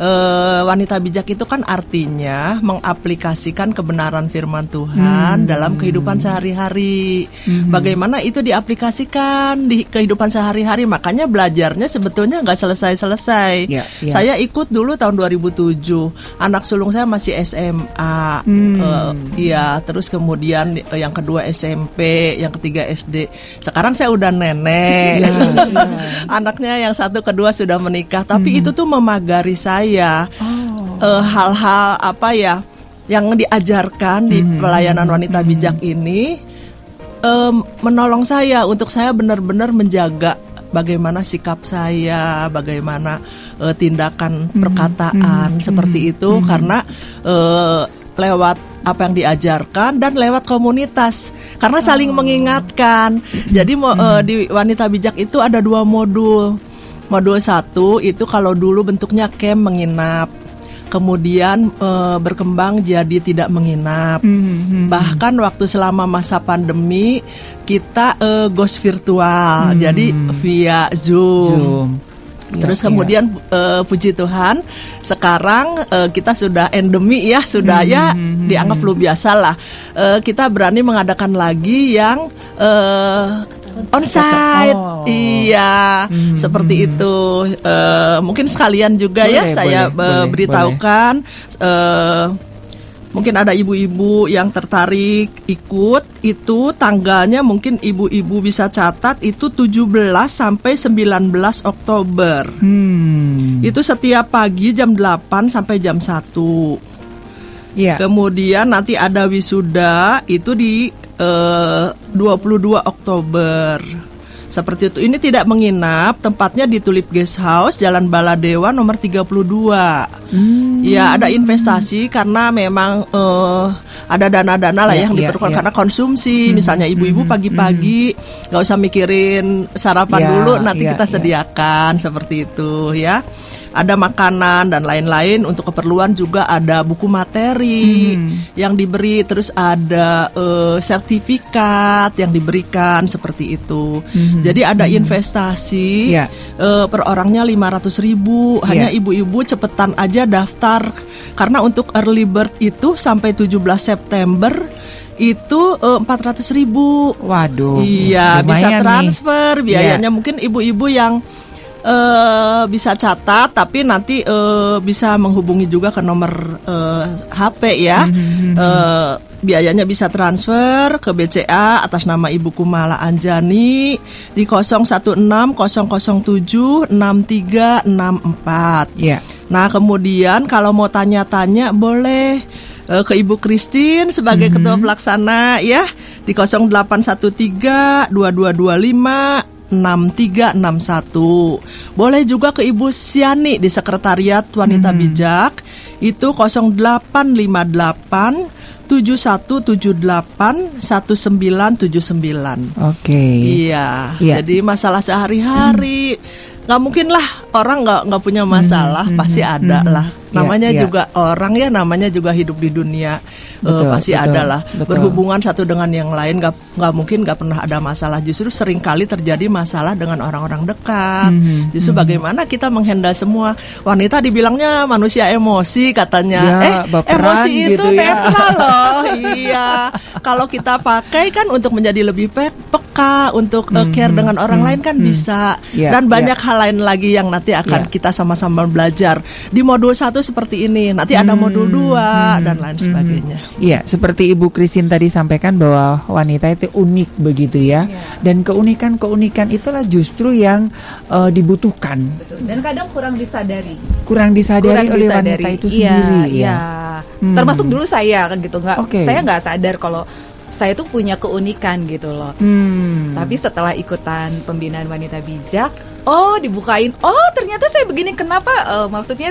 eh, 0.00 0.60
wanita 0.64 0.96
bijak 0.98 1.28
itu 1.28 1.44
kan 1.44 1.60
artinya 1.62 2.56
mengaplikasikan 2.58 3.70
kebenaran 3.70 4.26
firman 4.26 4.64
Tuhan 4.66 5.44
dalam 5.44 5.76
kehidupan 5.76 6.16
sehari-hari. 6.16 7.28
Bagaimana 7.68 8.18
itu 8.18 8.40
diaplikasikan 8.40 9.68
di 9.68 9.84
kehidupan 9.84 10.32
sehari-hari? 10.32 10.88
Makanya 10.88 11.28
belajarnya 11.28 11.84
sebetulnya 11.84 12.40
nggak 12.40 12.56
selesai-selesai. 12.56 13.68
Ya, 13.68 13.84
ya. 14.00 14.12
Saya 14.12 14.32
ikut 14.36 14.72
dulu 14.72 14.96
tahun 14.96 15.20
2007. 15.20 15.84
Anak 16.40 16.64
sulung 16.64 16.88
saya 16.88 17.04
masih 17.04 17.36
SMA. 17.44 18.40
Hmm. 18.42 18.80
Eh, 18.80 19.12
Iya, 19.50 19.82
terus 19.82 20.06
kemudian 20.06 20.78
eh, 20.78 20.98
yang 20.98 21.12
kedua 21.12 21.44
SMP, 21.44 22.00
yang 22.38 22.54
ketiga 22.54 22.86
SD. 22.86 23.26
Sekarang 23.58 23.92
saya 23.92 24.08
udah 24.08 24.30
nenek. 24.30 25.20
Ya, 25.20 25.28
ya. 25.28 25.84
Anaknya 26.40 26.78
yang 26.78 26.94
satu 26.94 27.20
kedua 27.20 27.50
sudah 27.50 27.76
menikah, 27.76 28.22
tapi 28.24 28.48
Hmm. 28.50 28.58
itu 28.62 28.70
tuh 28.70 28.86
memagari 28.86 29.52
saya 29.52 29.89
Oh. 30.38 31.00
Eh, 31.00 31.22
hal-hal 31.24 31.96
apa 31.96 32.28
ya 32.30 32.54
yang 33.06 33.32
diajarkan 33.32 34.28
di 34.28 34.38
Hmm. 34.38 34.60
pelayanan 34.60 35.08
wanita 35.08 35.40
bijak 35.40 35.80
ini 35.80 36.38
em, 37.20 37.54
menolong 37.80 38.22
saya 38.22 38.62
untuk 38.64 38.88
saya 38.88 39.10
benar-benar 39.10 39.70
menjaga 39.70 40.38
bagaimana 40.70 41.20
sikap 41.20 41.64
saya, 41.64 42.46
bagaimana 42.46 43.18
eh, 43.58 43.74
tindakan 43.74 44.46
Hmm. 44.46 44.60
perkataan 44.60 45.58
seperti 45.58 46.12
itu 46.12 46.38
karena 46.42 46.84
eh, 47.20 47.82
lewat 48.14 48.56
apa 48.80 49.00
yang 49.02 49.14
diajarkan 49.14 49.96
dan 49.96 50.12
lewat 50.14 50.44
komunitas 50.44 51.32
karena 51.56 51.80
saling 51.80 52.12
mengingatkan. 52.12 53.20
Jadi 53.46 53.72
mo- 53.74 53.92
eh, 53.92 54.20
di 54.20 54.34
wanita 54.46 54.86
bijak 54.86 55.16
itu 55.16 55.36
ada 55.36 55.58
dua 55.58 55.82
modul. 55.82 56.56
Modul 57.10 57.42
satu 57.42 57.98
itu 57.98 58.22
kalau 58.24 58.54
dulu 58.54 58.86
bentuknya 58.86 59.26
camp 59.26 59.66
menginap. 59.66 60.30
Kemudian 60.90 61.70
eh, 61.70 62.18
berkembang 62.18 62.82
jadi 62.82 63.22
tidak 63.22 63.46
menginap. 63.50 64.22
Bahkan 64.90 65.34
waktu 65.38 65.66
selama 65.66 66.06
masa 66.06 66.42
pandemi 66.42 67.22
kita 67.66 68.18
eh, 68.18 68.46
ghost 68.50 68.82
virtual, 68.82 69.74
jadi 69.78 70.10
via 70.42 70.90
Zoom. 70.94 71.46
Zoom. 71.46 71.90
Iya, 72.50 72.66
Terus 72.66 72.78
iya. 72.82 72.86
kemudian 72.90 73.24
eh, 73.30 73.82
puji 73.86 74.10
Tuhan 74.10 74.66
sekarang 75.06 75.86
eh, 75.86 76.08
kita 76.10 76.34
sudah 76.34 76.66
endemi 76.74 77.30
ya 77.30 77.46
sudah 77.46 77.86
ya 77.86 78.10
Hmm, 78.10 78.50
dianggap 78.50 78.82
lu 78.82 78.98
biasa 78.98 79.30
lah. 79.38 79.54
Eh, 79.94 80.18
kita 80.18 80.50
berani 80.50 80.82
mengadakan 80.82 81.38
lagi 81.38 81.94
yang 81.94 82.26
onsite. 83.90 84.76
Oh. 84.76 85.04
Iya, 85.08 86.06
seperti 86.36 86.90
itu. 86.90 87.18
Eh, 87.60 88.18
mungkin 88.20 88.46
sekalian 88.46 89.00
juga 89.00 89.24
ya 89.24 89.48
Boleh, 89.48 89.54
saya 89.54 89.80
boleh, 89.88 90.04
eh, 90.04 90.14
boleh, 90.20 90.30
beritahukan 90.30 91.14
eh, 91.60 92.26
Mungkin 93.10 93.34
ada 93.34 93.50
ibu-ibu 93.50 94.30
yang 94.30 94.54
tertarik 94.54 95.42
ikut 95.50 96.22
itu 96.22 96.70
tanggalnya 96.78 97.42
mungkin 97.42 97.74
ibu-ibu 97.82 98.38
bisa 98.38 98.70
catat 98.70 99.18
itu 99.18 99.50
17 99.50 100.30
sampai 100.30 100.78
19 100.78 101.34
Oktober. 101.66 102.46
Hmm. 102.62 103.58
Itu 103.66 103.82
setiap 103.82 104.30
pagi 104.30 104.70
jam 104.70 104.94
8 104.94 105.50
sampai 105.50 105.82
jam 105.82 105.98
1. 105.98 106.78
Iya. 107.74 107.98
Kemudian 107.98 108.70
nanti 108.70 108.94
ada 108.94 109.26
wisuda 109.26 110.22
itu 110.30 110.54
di 110.54 110.94
eh, 111.20 111.86
22 112.16 112.80
Oktober. 112.80 114.08
Seperti 114.50 114.90
itu. 114.90 114.98
Ini 115.06 115.14
tidak 115.22 115.46
menginap, 115.46 116.18
tempatnya 116.18 116.66
di 116.66 116.82
Tulip 116.82 117.06
Guest 117.06 117.38
House, 117.38 117.78
Jalan 117.78 118.10
Baladewa 118.10 118.74
nomor 118.74 118.98
32. 118.98 119.22
Hmm. 120.26 120.82
Ya, 120.82 121.14
ada 121.14 121.30
investasi 121.30 122.10
karena 122.10 122.50
memang 122.50 123.06
eh, 123.14 123.66
ada 124.10 124.26
dana-dana 124.26 124.90
lah 124.90 124.98
Ya, 124.98 125.06
yang 125.06 125.14
ya, 125.14 125.30
diperlukan 125.30 125.54
ya. 125.54 125.56
karena 125.62 125.70
konsumsi. 125.70 126.50
Misalnya 126.50 126.90
ibu-ibu 126.90 127.22
pagi-pagi 127.30 128.10
nggak 128.50 128.58
usah 128.66 128.74
mikirin 128.74 129.70
sarapan 129.70 130.18
Ya, 130.18 130.28
dulu, 130.34 130.52
nanti 130.58 130.82
ya, 130.82 130.98
kita 130.98 131.06
ya. 131.06 131.10
sediakan 131.14 131.92
seperti 132.02 132.34
itu 132.42 132.90
ya. 132.98 133.22
Ada 133.70 133.94
makanan 133.94 134.68
dan 134.68 134.82
lain-lain 134.82 135.42
untuk 135.42 135.66
keperluan 135.66 136.10
juga 136.10 136.42
ada 136.44 136.82
buku 136.82 137.06
materi 137.06 138.12
Hmm. 138.12 138.30
yang 138.54 138.74
diberi, 138.74 139.22
terus 139.22 139.48
ada 139.52 140.26
eh, 140.32 140.76
sertifikat 140.80 142.16
yang 142.16 142.30
diberikan 142.30 143.06
seperti 143.06 143.54
itu. 143.54 144.02
Jadi 144.40 144.60
ada 144.62 144.84
investasi 144.84 145.90
Hmm. 146.06 146.12
Ya. 146.12 146.24
eh, 146.56 146.86
per 146.86 147.04
orangnya 147.04 147.42
500 147.42 147.98
ribu. 147.98 148.58
Hanya 148.60 148.88
Ya. 148.88 148.96
ibu-ibu 148.96 149.38
cepetan 149.42 149.94
aja 149.94 150.24
daftar 150.24 150.90
karena 151.32 151.60
untuk 151.60 151.94
early 151.94 152.24
bird 152.24 152.50
itu 152.58 152.94
sampai 152.94 153.30
17 153.30 153.54
September 153.80 154.50
itu 155.14 155.60
eh, 155.76 155.98
400 156.00 156.50
ribu. 156.50 157.12
Waduh. 157.14 157.80
Iya, 157.80 158.40
bisa 158.40 158.66
lumayan 158.66 158.72
nih. 158.72 158.80
transfer 158.80 159.52
biayanya 159.62 160.08
mungkin 160.08 160.36
ibu-ibu 160.38 160.86
yang 160.86 161.20
eh 161.80 162.62
bisa 162.68 162.92
catat 162.92 163.56
tapi 163.56 163.80
nanti 163.84 164.20
eh, 164.20 164.76
bisa 164.84 165.16
menghubungi 165.16 165.64
juga 165.64 165.88
ke 165.88 166.04
nomor 166.04 166.60
eh, 166.68 167.04
HP 167.32 167.62
ya. 167.80 168.04
Eh, 168.50 169.12
biayanya 169.40 169.88
bisa 169.88 170.12
transfer 170.12 171.00
ke 171.00 171.16
BCA 171.16 171.80
atas 171.80 172.04
nama 172.04 172.28
Ibu 172.28 172.52
Kumala 172.52 173.00
Anjani 173.00 173.96
di 174.36 174.44
016007 174.44 176.92
6364. 176.92 179.00
Iya. 179.00 179.24
Nah, 179.50 179.66
kemudian 179.72 180.46
kalau 180.46 180.70
mau 180.76 180.92
tanya-tanya 180.92 181.72
boleh 181.72 182.44
eh, 182.86 183.02
ke 183.02 183.16
Ibu 183.16 183.40
Christine 183.40 184.12
sebagai 184.12 184.52
ketua 184.52 184.76
pelaksana 184.76 185.64
ya 185.64 185.88
di 186.28 186.36
0813 186.36 188.12
2225 188.12 189.59
6361. 189.70 191.62
Boleh 191.94 192.26
juga 192.26 192.52
ke 192.52 192.62
Ibu 192.62 192.90
Siani 192.90 193.56
di 193.56 193.70
Sekretariat 193.70 194.44
Wanita 194.50 194.90
Bijak 194.92 195.62
itu 196.02 196.34
0858 196.34 198.50
7178 198.90 200.82
1979. 200.82 202.74
Oke. 202.74 203.22
Iya, 203.70 204.18
Iya. 204.18 204.42
jadi 204.42 204.66
masalah 204.66 204.98
sehari-hari 204.98 206.18
nggak 206.66 206.80
mungkin 206.80 207.06
lah 207.10 207.26
orang 207.56 207.82
nggak 207.82 208.00
nggak 208.08 208.22
punya 208.22 208.42
masalah 208.46 209.06
pasti 209.18 209.40
ada 209.42 209.80
lah. 209.82 210.06
Iya, 210.30 210.38
Namanya 210.46 210.70
iya. 210.70 210.80
juga 210.86 211.02
orang 211.18 211.58
ya, 211.58 211.66
namanya 211.74 212.06
juga 212.06 212.30
hidup 212.30 212.54
di 212.62 212.70
dunia 212.70 213.18
Eh, 213.60 213.68
Betul, 213.68 213.92
pasti 213.92 214.12
betul, 214.16 214.24
ada 214.24 214.42
lah. 214.48 214.60
betul. 214.72 214.88
Berhubungan 214.96 215.36
satu 215.36 215.68
dengan 215.68 215.92
yang 215.92 216.16
lain 216.16 216.40
nggak 216.40 216.80
nggak 216.80 216.92
mungkin 216.96 217.18
nggak 217.28 217.36
pernah 217.44 217.58
ada 217.60 217.76
masalah. 217.76 218.16
Justru 218.24 218.48
sering 218.48 218.80
kali 218.80 219.04
terjadi 219.04 219.52
masalah 219.52 219.92
dengan 219.92 220.24
orang-orang 220.24 220.64
dekat. 220.64 221.28
Mhm, 221.28 221.68
Justru 221.76 221.92
bagaimana 221.92 222.48
kita 222.48 222.72
menghandle 222.72 223.12
semua 223.12 223.52
wanita 223.84 224.24
dibilangnya 224.24 224.88
manusia 224.88 225.28
emosi 225.28 225.92
katanya. 225.92 226.40
Ya, 226.40 226.56
eh 226.64 226.78
baperan 226.88 227.20
emosi 227.36 227.50
itu 227.52 227.68
gitu 227.76 227.86
ya. 227.92 228.00
netral 228.00 228.50
loh. 228.56 229.00
iya. 229.36 229.68
Kalau 230.16 230.44
kita 230.44 230.76
pakai 230.76 231.30
kan 231.30 231.46
untuk 231.46 231.70
menjadi 231.70 232.02
lebih 232.02 232.26
pe- 232.26 232.50
peka, 232.50 233.30
untuk 233.30 233.70
uh, 233.70 233.86
care 233.88 234.10
dengan 234.10 234.34
orang 234.36 234.60
lain 234.60 234.80
kan 234.80 234.96
bisa. 234.96 235.54
Ya, 235.70 235.90
Dan 235.90 236.04
ya. 236.04 236.10
banyak 236.10 236.38
hal 236.38 236.56
lain 236.60 236.78
lagi 236.80 237.10
yang 237.10 237.28
nanti 237.28 237.52
akan 237.52 237.80
Ya. 237.80 237.88
kita 237.88 238.10
sama-sama 238.10 238.66
belajar. 238.66 239.22
Di 239.46 239.62
modul 239.62 239.92
satu 239.92 240.18
seperti 240.18 240.66
ini, 240.66 240.90
nanti 240.90 241.14
ada 241.14 241.32
modul 241.32 241.64
dua 241.64 242.36
dan 242.38 242.58
lain 242.58 242.76
sebagainya. 242.76 243.38
Iya, 243.56 243.78
seperti 243.84 244.26
Ibu 244.28 244.50
Christine 244.50 244.86
tadi 244.86 245.06
sampaikan 245.06 245.54
bahwa 245.54 246.02
wanita 246.08 246.48
itu 246.48 246.66
unik 246.68 247.10
begitu 247.16 247.58
ya. 247.60 247.86
Dan 248.18 248.42
keunikan-keunikan 248.42 249.48
itulah 249.48 249.82
justru 249.82 250.32
yang 250.32 250.68
eh, 251.06 251.30
dibutuhkan, 251.30 252.02
Dan 252.40 252.58
kadang 252.60 252.90
kurang 252.90 253.14
disadari. 253.14 253.78
kurang 254.02 254.32
disadari 254.32 254.74
kurang 254.74 254.90
oleh 254.90 255.06
disadari. 255.06 255.38
wanita 255.38 255.48
itu 255.52 255.66
Iya, 255.70 255.94
sendiri 255.94 256.22
iya. 256.32 256.46
ya. 256.48 256.58
Hmm. 257.20 257.36
Termasuk 257.36 257.64
dulu 257.64 257.84
saya 257.84 258.26
kan 258.26 258.38
gitu 258.38 258.58
nggak. 258.58 258.78
Oke. 258.80 259.00
Saya 259.02 259.20
nggak 259.20 259.40
sadar 259.40 259.76
kalau 259.76 260.02
saya 260.50 260.74
tuh 260.74 260.84
punya 260.84 261.14
keunikan 261.14 261.86
gitu 261.86 262.10
loh. 262.10 262.34
Hmm. 262.36 263.14
Tapi 263.14 263.38
setelah 263.38 263.72
ikutan 263.72 264.34
pembinaan 264.44 264.90
wanita 264.90 265.22
bijak, 265.22 265.70
oh 266.04 266.36
dibukain, 266.42 266.90
oh 267.00 267.28
ternyata 267.32 267.70
saya 267.70 267.86
begini. 267.86 268.12
Kenapa? 268.12 268.50
Eh, 268.50 268.88
maksudnya 268.90 269.30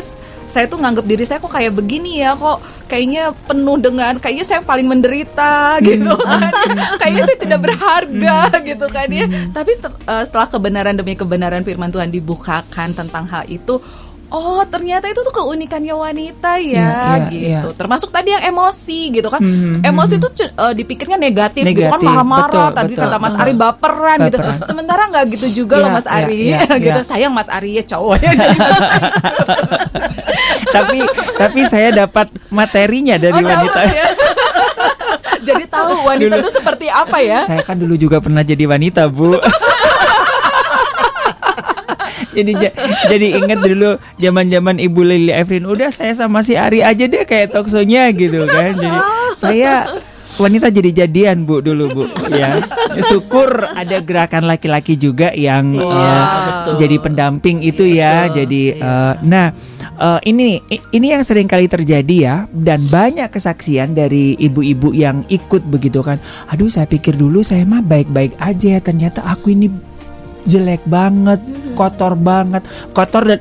saya 0.49 0.65
tuh 0.65 0.81
nganggap 0.81 1.05
diri 1.05 1.27
saya 1.27 1.37
kok 1.37 1.51
kayak 1.51 1.75
begini 1.77 2.25
ya, 2.25 2.33
kok 2.33 2.63
kayaknya 2.89 3.35
penuh 3.45 3.77
dengan, 3.77 4.17
kayaknya 4.17 4.45
saya 4.47 4.63
yang 4.63 4.67
paling 4.71 4.87
menderita 4.89 5.77
gitu 5.85 6.15
kan. 6.25 6.51
kayaknya 6.97 7.23
saya 7.29 7.37
tidak 7.37 7.59
berharga 7.61 8.37
gitu 8.63 8.85
kan 8.89 9.07
ya. 9.11 9.27
Tapi 9.51 9.71
eh, 9.77 10.23
setelah 10.25 10.47
kebenaran 10.49 10.95
demi 10.97 11.13
kebenaran 11.13 11.61
firman 11.61 11.91
Tuhan 11.93 12.09
dibukakan 12.09 12.95
tentang 12.95 13.27
hal 13.27 13.45
itu. 13.45 13.77
Oh 14.29 14.61
ternyata 14.63 15.05
itu 15.05 15.17
tuh 15.19 15.33
keunikannya 15.33 15.89
wanita 15.89 16.61
ya, 16.61 16.61
Iya, 16.61 16.89
iya, 17.33 17.59
gitu. 17.59 17.73
Termasuk 17.73 18.09
tadi 18.09 18.29
yang 18.29 18.45
emosi 18.45 19.09
gitu 19.09 19.25
kan. 19.25 19.41
Mhm, 19.41 19.81
Emosi 19.81 20.15
tuh 20.15 20.29
cu- 20.29 20.53
eh, 20.53 20.73
dipikirnya 20.75 21.17
negatif, 21.17 21.65
gitu 21.65 21.81
kan 21.81 21.97
Negatif, 21.97 22.05
marah-marah. 22.05 22.69
Tadi 22.71 22.93
betul. 22.93 23.03
kata 23.03 23.17
Mas. 23.17 23.33
Ari 23.33 23.53
baperan, 23.53 24.17
gitu. 24.25 24.37
Baperan. 24.37 24.57
Sementara 24.63 25.01
nggak 25.07 25.25
gitu 25.33 25.47
juga 25.65 25.75
Iya, 25.75 25.81
loh 25.81 25.89
Mas 25.91 26.05
iya, 26.05 26.13
Ari, 26.15 26.37
iya, 26.45 26.59
gitu. 26.85 26.99
iya. 26.99 27.03
Sayang 27.03 27.33
Mas 27.33 27.49
Ari 27.49 27.71
ya 27.73 27.83
cowoknya 27.83 28.31
tapi 30.69 30.99
tapi 31.33 31.59
saya 31.65 31.89
dapat 31.95 32.29
materinya 32.49 33.17
dari 33.17 33.33
Oh, 33.33 33.41
wanita. 33.41 33.81
ya. 33.83 34.05
jadi 35.47 35.63
tahu 35.65 36.05
wanita 36.05 36.35
itu 36.37 36.51
seperti 36.51 36.85
apa 36.85 37.17
ya? 37.19 37.47
Saya 37.47 37.63
kan 37.63 37.73
dulu 37.73 37.95
juga 37.95 38.19
pernah 38.19 38.43
jadi 38.43 38.67
wanita, 38.67 39.07
Bu. 39.07 39.39
Jadi 42.29 42.51
ja- 42.59 42.75
jadi 43.07 43.27
ingat 43.37 43.59
dulu 43.59 43.89
zaman-zaman 44.15 44.77
Ibu 44.77 45.01
Lili 45.01 45.31
Evrin 45.31 45.63
udah 45.63 45.89
saya 45.89 46.13
sama 46.13 46.41
si 46.41 46.53
Ari 46.53 46.79
aja 46.79 47.03
deh 47.03 47.23
kayak 47.23 47.51
talkshow-nya 47.51 48.09
gitu 48.11 48.45
kan. 48.45 48.75
Jadi 48.75 48.99
saya 49.35 49.87
wanita 50.35 50.69
jadi 50.69 51.03
jadian 51.03 51.43
Bu 51.43 51.59
dulu 51.59 51.85
Bu 51.89 52.03
ya. 52.31 52.61
Syukur 53.01 53.49
ada 53.65 53.99
gerakan 53.99 54.45
laki-laki 54.45 54.93
juga 54.93 55.31
yang 55.31 55.73
Iya, 55.73 56.15
betul. 56.45 56.73
jadi 56.79 56.95
pendamping 56.99 57.57
itu 57.61 57.83
ya. 57.83 58.27
Jadi 58.27 58.73
eh, 58.73 59.13
nah 59.21 59.51
eh, 59.95 60.19
ini 60.23 60.61
ini 60.89 61.07
yang 61.09 61.21
sering 61.21 61.45
kali 61.45 61.65
terjadi 61.65 62.15
ya 62.15 62.35
dan 62.51 62.85
banyak 62.85 63.27
kesaksian 63.27 63.91
dari 63.91 64.37
ibu-ibu 64.37 64.91
yang 64.91 65.25
ikut 65.27 65.65
begitu 65.65 65.99
kan. 65.99 66.21
Aduh 66.47 66.67
saya 66.67 66.85
pikir 66.85 67.13
dulu 67.13 67.41
saya 67.41 67.63
mah 67.63 67.81
baik-baik 67.81 68.37
aja 68.37 68.79
ternyata 68.79 69.19
aku 69.23 69.51
ini 69.51 69.67
jelek 70.41 70.81
banget, 70.85 71.37
kotor 71.79 72.19
banget, 72.19 72.67
kotor 72.91 73.23
dan 73.23 73.39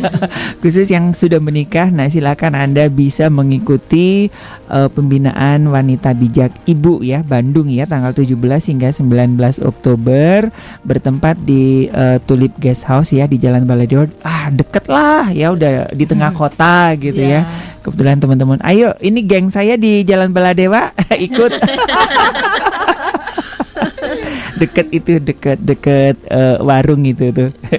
Khusus 0.61 0.89
yang 0.89 1.11
sudah 1.11 1.41
menikah, 1.41 1.89
nah 1.89 2.07
silakan 2.07 2.55
Anda 2.55 2.87
bisa 2.87 3.27
mengikuti 3.33 4.29
eh, 4.69 4.89
pembinaan 4.89 5.67
wanita 5.69 6.13
bijak 6.13 6.53
ibu 6.69 7.01
ya 7.01 7.25
Bandung 7.25 7.67
ya 7.69 7.89
tanggal 7.89 8.13
17 8.13 8.37
hingga 8.69 8.89
19 8.93 9.65
Oktober 9.65 10.53
bertempat 10.85 11.35
di 11.41 11.89
eh, 11.89 12.17
Tulip 12.23 12.55
Guest 12.61 12.85
House 12.87 13.11
ya 13.11 13.25
di 13.25 13.41
Jalan 13.41 13.65
Baladior. 13.65 14.09
Ah, 14.21 14.53
deket 14.53 14.87
lah 14.87 15.33
ya 15.33 15.51
udah 15.51 15.91
di 15.91 16.05
tengah 16.05 16.31
kota 16.31 16.93
gitu 16.95 17.19
ya. 17.19 17.45
Kebetulan 17.83 18.15
teman-teman, 18.15 18.63
ayo 18.63 18.95
ini 19.03 19.27
geng 19.27 19.51
saya 19.51 19.75
di 19.75 20.07
Jalan 20.07 20.31
Baladewa 20.31 20.95
ikut. 21.27 21.51
deket 24.61 24.87
itu 24.93 25.17
deket 25.19 25.59
deket 25.59 26.15
eh, 26.29 26.57
warung 26.61 27.03
itu 27.03 27.31
tuh. 27.33 27.49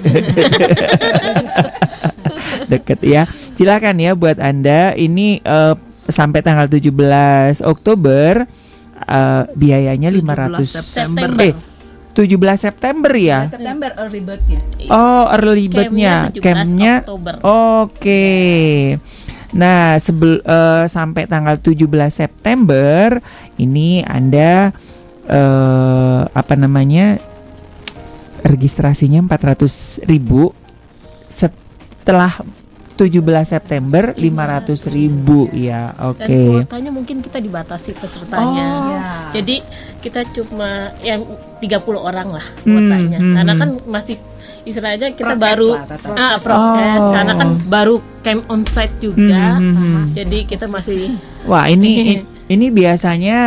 deket 2.71 2.99
ya. 3.05 3.23
Silakan 3.55 4.01
ya 4.01 4.11
buat 4.13 4.37
Anda 4.41 4.93
ini 4.97 5.39
eh, 5.41 5.75
sampai 6.05 6.41
tanggal 6.45 6.69
17 6.69 7.61
Oktober 7.65 8.45
eh, 9.05 9.43
biayanya 9.55 10.09
17 10.11 10.21
500 10.21 10.65
September. 10.65 11.29
Eh 11.41 11.75
17 12.15 12.39
September 12.55 13.11
ya. 13.11 13.43
September 13.51 13.91
early 13.99 14.23
bird-nya. 14.23 14.59
Oh, 14.87 15.27
early 15.35 15.67
bird-nya, 15.67 16.31
Campnya 16.39 17.03
17. 17.03 17.43
Oke. 17.43 18.23
Nah, 19.51 19.99
sebel 19.99 20.39
eh, 20.39 20.83
sampai 20.87 21.27
tanggal 21.27 21.59
17 21.59 21.83
September 22.07 23.19
ini 23.59 23.99
Anda 24.07 24.71
eh 25.25 26.21
apa 26.29 26.53
namanya? 26.55 27.17
registrasinya 28.45 29.25
400.000 29.25 30.05
ribu 30.05 30.53
setelah 31.25 32.29
17 32.95 33.09
September 33.43 34.13
500.000 34.13 34.93
ribu 34.93 35.49
ya 35.51 35.91
Dan 35.91 36.13
oke 36.15 36.37
kuotanya 36.63 36.91
mungkin 36.93 37.19
kita 37.19 37.41
dibatasi 37.41 37.91
pesertanya. 37.97 38.65
Oh. 38.69 38.87
Ya. 38.87 39.03
Jadi 39.35 39.65
kita 39.99 40.23
cuma 40.31 40.93
yang 41.01 41.25
30 41.59 41.97
orang 41.97 42.37
lah 42.37 42.45
Hmm, 42.61 42.71
kuotanya. 42.71 43.17
hmm, 43.19 43.33
Karena 43.35 43.51
hmm. 43.51 43.61
kan 43.65 43.69
masih 43.89 44.15
istilahnya 44.63 45.13
kita 45.13 45.35
Prokes 45.35 45.43
baru 45.45 45.69
lah, 45.77 45.85
ah 46.17 46.35
prokes 46.41 47.01
Oh. 47.01 47.11
karena 47.13 47.33
kan 47.35 47.49
baru 47.65 47.95
camp 48.21 48.41
onsite 48.47 48.95
juga. 49.01 49.57
Hmm, 49.57 49.61
hmm, 49.61 49.73
hmm, 49.75 49.91
hmm. 49.91 50.05
Jadi 50.07 50.39
kita 50.45 50.65
masih 50.69 51.17
wah 51.43 51.65
ini 51.67 52.21
ini 52.47 52.65
biasanya 52.79 53.39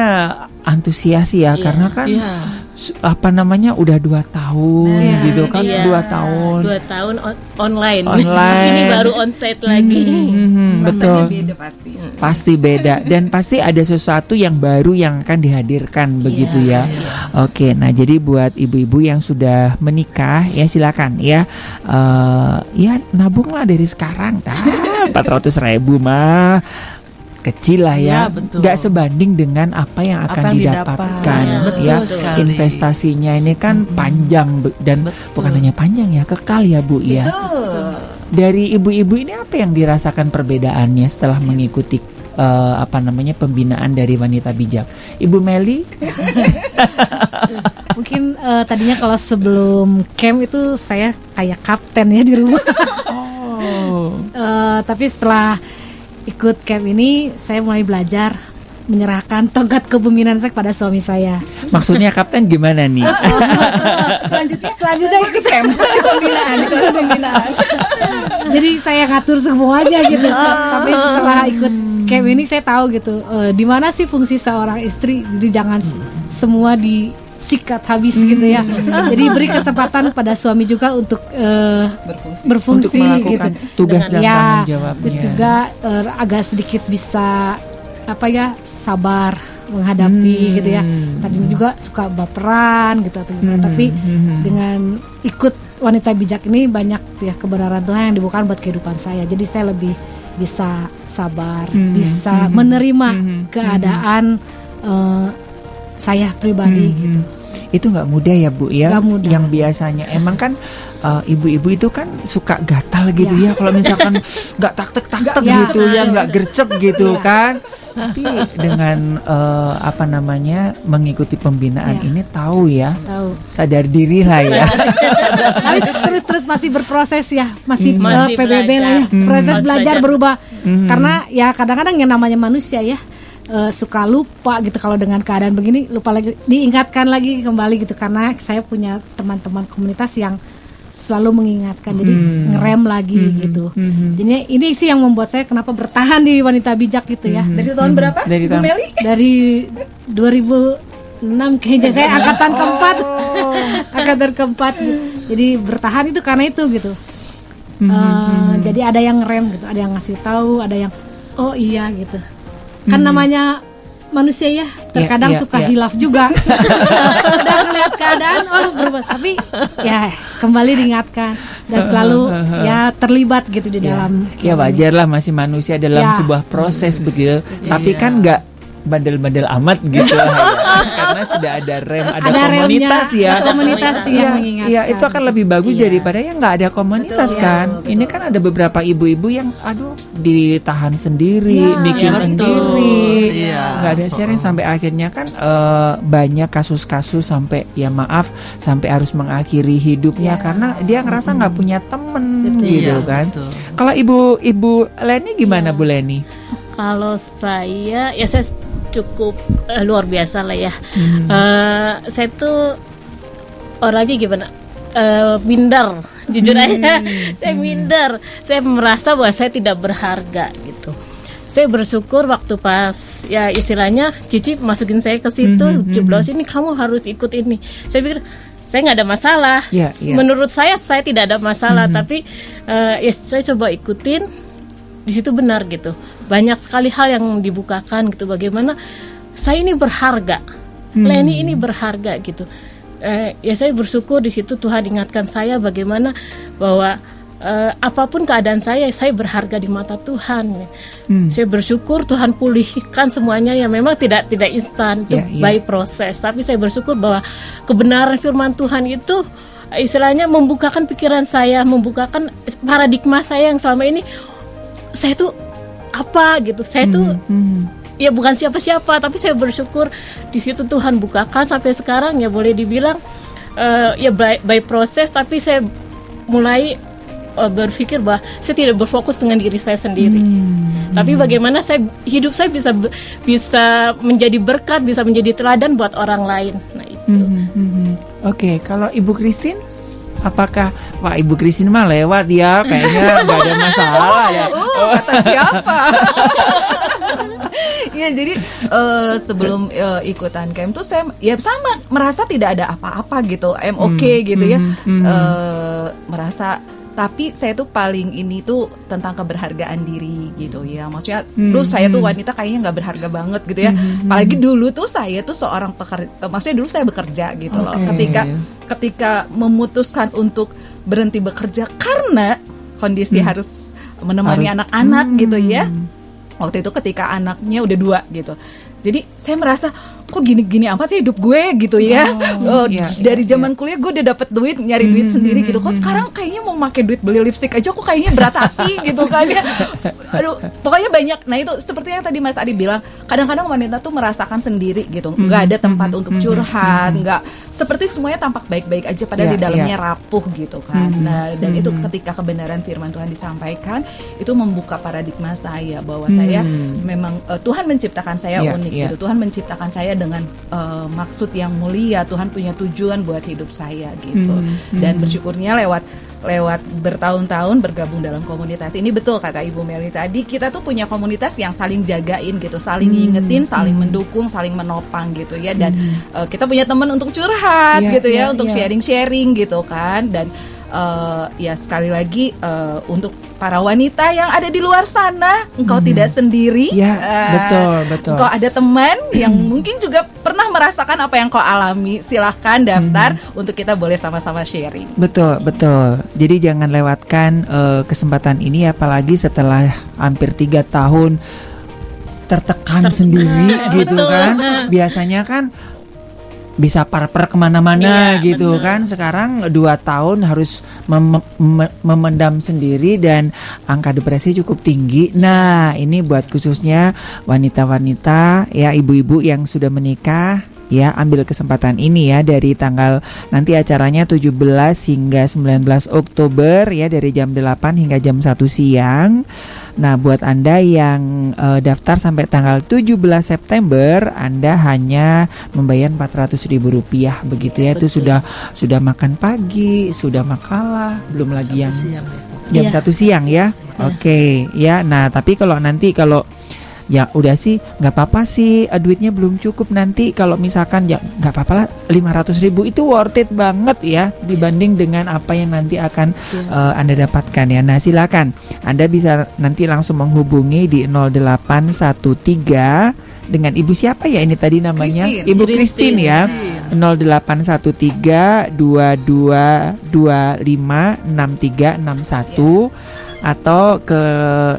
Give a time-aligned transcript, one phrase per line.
[0.69, 1.53] antusias ya Iya.
[1.59, 2.33] karena kan Iya.
[2.73, 5.83] su- apa namanya udah dua tahun Nah, gitu kan iya.
[5.83, 8.05] dua tahun dua tahun on- online.
[8.15, 8.69] Online.
[8.71, 10.05] Ini baru onsite lagi.
[10.05, 11.91] Hmm, hmm, hmm, betul beda pasti.
[12.19, 16.87] pasti beda dan pasti ada sesuatu yang baru yang akan dihadirkan begitu ya
[17.33, 21.47] oke nah jadi buat ibu-ibu yang sudah menikah ya silakan ya
[21.81, 24.63] Eh, ya nabunglah dari sekarang ah
[25.15, 26.61] 400 ribu mah
[27.41, 28.59] kecil lah ya, Iya, betul.
[28.61, 31.65] nggak sebanding dengan apa yang akan Apa yang didapatkan didapat.
[31.65, 32.39] Betul ya sekali.
[32.45, 35.33] investasinya ini kan panjang be- dan Betul.
[35.33, 37.95] bukan hanya panjang ya kekal ya bu ya Betul.
[38.29, 42.03] dari ibu-ibu ini apa yang dirasakan perbedaannya setelah mengikuti
[42.35, 42.45] eh,
[42.77, 45.87] apa namanya pembinaan dari wanita bijak ibu Meli
[47.91, 52.63] Mungkin eh, tadinya kalau sebelum camp itu saya kayak kapten ya di rumah.
[53.09, 55.59] oh Eh, tapi setelah
[56.29, 58.37] ikut camp ini saya mulai belajar
[58.89, 61.45] menyerahkan tongkat kepemimpinan saya kepada suami saya.
[61.69, 63.05] maksudnya kapten gimana nih
[64.29, 67.51] Selanjutnya Selanjutnya ikut camp pembinaan, ikut pembinaan.
[68.49, 70.25] jadi saya ngatur semuanya gitu.
[70.29, 71.73] Tapi setelah ikut
[72.09, 75.21] camp ini saya tahu gitu eh, di mana sih fungsi seorang istri.
[75.37, 75.81] Jadi jangan
[76.25, 76.73] semua
[77.39, 78.67] disikat habis gitu ya.
[79.15, 82.45] Jadi beri kesempatan pada suami juga untuk eh, Berfungsi.
[82.45, 83.67] berfungsi untuk melakukan gitu.
[83.79, 87.29] tugas dan ya, tanggung jawabnya terus juga eh, agak sedikit bisa
[88.05, 90.55] apa ya sabar menghadapi Hmm.
[90.59, 90.83] gitu ya.
[91.21, 93.55] Tadinya juga suka baperan gitu atau gimana.
[93.55, 94.39] Hmm, Tapi hmm.
[94.41, 94.79] dengan
[95.23, 99.29] ikut wanita bijak ini banyak ya kebenaran Tuhan yang dibukakan buat kehidupan saya.
[99.29, 99.93] Jadi saya lebih
[100.35, 104.25] bisa sabar, Hmm, bisa hmm, menerima hmm, keadaan
[104.81, 105.29] eh,
[105.99, 107.21] saya pribadi Hmm, gitu.
[107.69, 109.29] itu nggak mudah ya bu ya mudah.
[109.29, 110.53] yang biasanya emang kan
[110.99, 114.17] eh, ibu-ibu itu kan suka gatal gitu ya, kalau misalkan
[114.59, 115.63] nggak tak tek tak tek Ya.
[115.63, 117.21] gitu ya nggak gercep gitu Ya.
[117.21, 117.53] kan
[117.99, 118.23] tapi
[118.55, 122.03] dengan eh, apa namanya mengikuti pembinaan Ya.
[122.05, 123.29] ini tahu ya Tahu.
[123.49, 124.65] sadar diri lah ya
[125.59, 128.07] Tapi terus terus masih berproses ya, masih Hmm.
[128.07, 129.27] eh, Masih PBB lah ya, belajar.
[129.27, 129.97] proses Masih belajar belajar.
[130.01, 130.35] berubah.
[130.63, 130.87] Hmm.
[130.87, 132.99] Karena ya kadang-kadang yang namanya manusia ya
[133.49, 137.93] eh, suka lupa gitu kalau dengan keadaan begini lupa lagi diingatkan lagi kembali gitu.
[137.93, 140.37] Karena saya punya teman-teman komunitas yang
[140.95, 142.45] selalu mengingatkan jadi Hmm.
[142.51, 143.35] ngerem lagi Mhm.
[143.41, 143.65] gitu.
[143.71, 144.09] Mhm.
[144.19, 147.47] jadi ini sih yang membuat saya kenapa bertahan di wanita bijak gitu ya.
[147.47, 148.21] Dari tahun berapa?
[148.25, 148.87] Dari tahun- Meli?
[148.99, 149.33] dari
[150.09, 152.97] 2006 kayaknya saya angkatan keempat.
[153.97, 154.75] angkatan keempat.
[155.29, 156.93] Jadi bertahan itu karena itu gitu.
[157.79, 160.91] Eh, jadi ada yang rem gitu ada yang ngasih tahu ada yang
[161.39, 162.19] oh iya gitu
[162.89, 163.61] kan namanya
[164.09, 165.69] manusia ya terkadang iya, suka iya.
[165.69, 166.33] hilaf juga
[167.45, 169.37] udah ngeliat keadaan oh berubah tapi
[169.85, 170.09] ya
[170.41, 171.37] kembali diingatkan
[171.69, 172.33] dan selalu
[172.69, 176.17] ya terlibat gitu di dalam Ya wajar lah masih manusia dalam Ya.
[176.17, 177.45] sebuah proses begitu.
[177.69, 178.01] Tapi Iya.
[178.01, 178.41] kan nggak
[178.89, 180.27] bandel-bandel amat gitu ya.
[180.99, 183.31] karena sudah ada rem, ada, ada komunitas remnya, ya.
[183.31, 185.83] ada komunitas yang Iya, mengingatkan iya, itu akan lebih bagus Iya.
[185.85, 187.67] daripada yang nggak ada komunitas Betul, kan.
[187.85, 192.23] iya, Ini kan ada beberapa ibu-ibu yang aduh ditahan sendiri, Iya, bikin betul.
[192.25, 193.05] sendiri,
[193.47, 193.65] Iya.
[193.79, 199.77] nggak ada sharing sampai akhirnya kan eh, banyak kasus-kasus sampai ya maaf sampai harus mengakhiri
[199.77, 203.27] hidupnya karena dia ngerasa nggak punya temen gitu Iya, kan.
[203.29, 203.49] betul.
[203.75, 206.25] Kalau ibu ibu Leni gimana Bu Leni?
[206.73, 208.47] Kalau saya ya saya
[208.91, 209.35] cukup
[209.67, 210.73] eh, luar biasa lah ya.
[210.73, 211.27] Hmm.
[211.27, 212.75] Eh, saya tuh
[213.79, 214.47] orangnya gimana?
[214.91, 216.65] Eh, minder, jujur Hmm.
[216.81, 216.95] aja.
[217.39, 218.11] saya minder.
[218.41, 220.91] Saya merasa bahwa saya tidak berharga gitu.
[221.49, 226.77] Saya bersyukur waktu pas ya istilahnya Cici masukin saya ke situ, Hmm, jeblos ini kamu
[226.77, 227.57] harus ikut ini.
[227.89, 228.21] Saya pikir
[228.69, 229.61] saya nggak ada masalah.
[229.73, 230.13] Iya, iya.
[230.13, 232.21] Menurut saya saya tidak ada masalah, tapi
[232.69, 234.29] eh, ya saya coba ikutin
[235.09, 235.97] di situ benar gitu.
[236.29, 238.29] Banyak sekali hal yang dibukakan gitu.
[238.29, 238.77] Bagaimana
[239.33, 240.45] saya ini berharga,
[240.93, 242.45] Leni ini berharga gitu.
[242.99, 246.11] Eh, ya saya bersyukur di situ Tuhan ingatkan saya bagaimana
[246.59, 246.99] bahwa
[247.39, 250.67] eh, apa pun keadaan saya, saya berharga di mata Tuhan.
[251.07, 251.31] Hmm.
[251.31, 255.43] Saya bersyukur Tuhan pulihkan semuanya ya memang tidak tidak instan itu Ya, ya.
[255.45, 256.19] by proses.
[256.19, 257.23] Tapi saya bersyukur bahwa
[257.71, 259.23] kebenaran firman Tuhan itu
[259.79, 262.33] istilahnya membukakan pikiran saya, membukakan
[262.65, 264.03] paradigma saya yang selama ini
[264.93, 265.33] saya tuh
[265.93, 266.63] apa gitu.
[266.63, 267.67] Saya tuh Hmm.
[267.97, 269.91] ya bukan siapa-siapa, tapi saya bersyukur
[270.31, 272.97] di situ Tuhan bukakan sampai sekarang ya boleh dibilang
[273.59, 275.65] eh, ya by, by proses tapi saya
[276.31, 276.79] mulai
[277.35, 280.21] eh, berpikir bahwa saya tidak berfokus dengan diri saya sendiri.
[280.89, 282.73] Tapi bagaimana saya hidup saya bisa
[283.23, 286.55] bisa menjadi berkat, bisa menjadi teladan buat orang lain.
[286.75, 287.13] Nah, itu.
[287.13, 287.89] Mhm, mhm.
[288.25, 289.61] Oke, kalau Ibu Christine
[290.23, 294.47] apakah Wah Ibu Christine mah lewat ya kayaknya nggak ada masalah ya.
[294.79, 295.77] Oh, kata siapa?
[297.99, 298.39] Iya jadi
[298.71, 303.75] eh, sebelum eh, ikutan camp tuh saya ya sama merasa tidak ada apa-apa gitu, I'm
[303.75, 305.03] okay gitu ya, hmm, hmm.
[305.03, 306.63] Eh, merasa
[306.99, 310.91] tapi saya tuh paling ini tuh tentang keberhargaan diri gitu ya.
[310.91, 313.73] Maksudnya Hmm, dulu saya tuh wanita kayaknya nggak berharga banget gitu ya.
[314.03, 317.71] Apalagi dulu tuh saya tuh seorang pekerja maksudnya dulu saya bekerja gitu loh.
[317.71, 317.87] Oke.
[317.95, 318.23] ketika
[318.75, 320.51] ketika memutuskan untuk
[320.83, 322.43] berhenti bekerja karena
[322.83, 323.71] kondisi harus
[324.03, 325.55] menemani anak-anak gitu Hmm.
[325.55, 325.65] ya
[326.43, 328.35] waktu itu ketika anaknya udah dua gitu.
[328.83, 329.71] Jadi saya merasa
[330.09, 332.09] kok gini-gini amat ya hidup gue gitu ya?
[332.41, 335.59] Oh, Oh, iya, dari iya, zaman kuliah gue udah dapet duit nyari duit sendiri gitu.
[335.59, 339.25] Kok sekarang kayaknya mau pakai duit beli lipstick aja kok kayaknya berat hati gitu kan
[339.25, 339.45] ya?
[340.11, 341.19] Aduh pokoknya banyak.
[341.25, 345.13] Nah itu seperti yang tadi Mas Adi bilang kadang-kadang wanita tuh merasakan sendiri gitu.
[345.13, 347.21] Nggak ada tempat untuk curhat nggak.
[347.51, 350.89] Seperti semuanya tampak baik-baik aja padahal Iya, di dalamnya rapuh gitu kan.
[350.89, 351.01] Mhm.
[351.01, 351.81] nah dan itu Mhm.
[351.85, 353.83] ketika kebenaran firman Tuhan disampaikan
[354.17, 356.81] itu membuka paradigma saya bahwa saya Hmm.
[356.81, 358.87] memang eh, Tuhan menciptakan saya Iya, unik iya.
[358.89, 358.97] gitu.
[358.99, 364.31] Tuhan menciptakan saya dengan eh, maksud yang mulia Tuhan punya tujuan buat hidup saya gitu
[364.39, 365.03] Hmm, dan hmm.
[365.03, 365.83] bersyukurnya lewat
[366.19, 371.39] lewat bertahun-tahun bergabung dalam komunitas ini betul kata Ibu Meli tadi kita tuh punya komunitas
[371.39, 373.83] yang saling jagain gitu saling Hmm, ngingetin saling hmm.
[373.87, 375.75] mendukung saling menopang gitu ya dan
[376.15, 378.55] eh, kita punya teman untuk curhat Iya, gitu ya untuk iya.
[378.67, 380.27] sharing-sharing gitu kan dan
[380.69, 386.11] eh, ya sekali lagi eh, untuk para wanita yang ada di luar sana engkau tidak
[386.11, 388.13] sendiri Iya, Eh, betul, betul.
[388.13, 393.55] Engkau ada teman yang mungkin juga pernah merasakan apa yang kau alami silahkan daftar untuk
[393.55, 396.03] kita boleh sama-sama sharing Betul, betul.
[396.15, 401.23] Jadi jangan lewatkan eh, kesempatan ini apalagi setelah hampir tiga tahun
[402.27, 404.11] tertekan Tertekan, sendiri gitu betul.
[404.11, 404.35] kan.
[404.75, 405.45] Biasanya kan
[406.59, 408.65] bisa par-par ke mana-mana Iya, gitu benar.
[408.67, 408.81] kan.
[408.85, 413.31] Sekarang dua tahun harus mem- mem- memendam sendiri dan
[413.65, 415.15] angka depresi cukup tinggi.
[415.15, 416.93] Nah ini buat khususnya
[417.25, 423.01] wanita-wanita ya ibu-ibu yang sudah menikah ya ambil kesempatan ini ya dari tanggal
[423.33, 424.33] nanti acaranya 17
[424.89, 429.25] hingga 19 Oktober ya dari jam 8 hingga jam 1 siang.
[429.79, 436.59] Nah, buat Anda yang uh, daftar sampai tanggal 17 September, Anda hanya membayar Rp400.000
[437.31, 437.79] begitu ya.
[437.79, 438.19] Itu sudah
[438.59, 442.21] sudah makan pagi, sudah makalah, belum lagi yang siang ya.
[442.51, 442.71] jam Iya.
[442.75, 443.55] satu siang ya.
[443.79, 444.83] Oke, ya.
[444.83, 446.27] Nah, tapi kalau nanti kalau
[446.89, 450.13] ya udah sih nggak apa-apa sih eh, duitnya belum cukup nanti.
[450.17, 455.09] Kalau misalkan ya nggak apa-apa lah 500 ribu itu worth it banget ya dibanding dengan
[455.09, 457.63] apa yang nanti akan eh, anda dapatkan ya.
[457.63, 458.33] Nah silakan.
[458.65, 462.93] Anda bisa nanti langsung menghubungi di 0813
[463.29, 464.25] dengan ibu siapa ya?
[464.25, 465.05] Ini tadi namanya?
[465.05, 465.29] Christine.
[465.29, 466.01] ibu Christine.
[466.01, 466.25] Christine ya.
[466.73, 469.77] 0813 2225
[471.05, 472.73] 6361
[473.19, 474.01] atau ke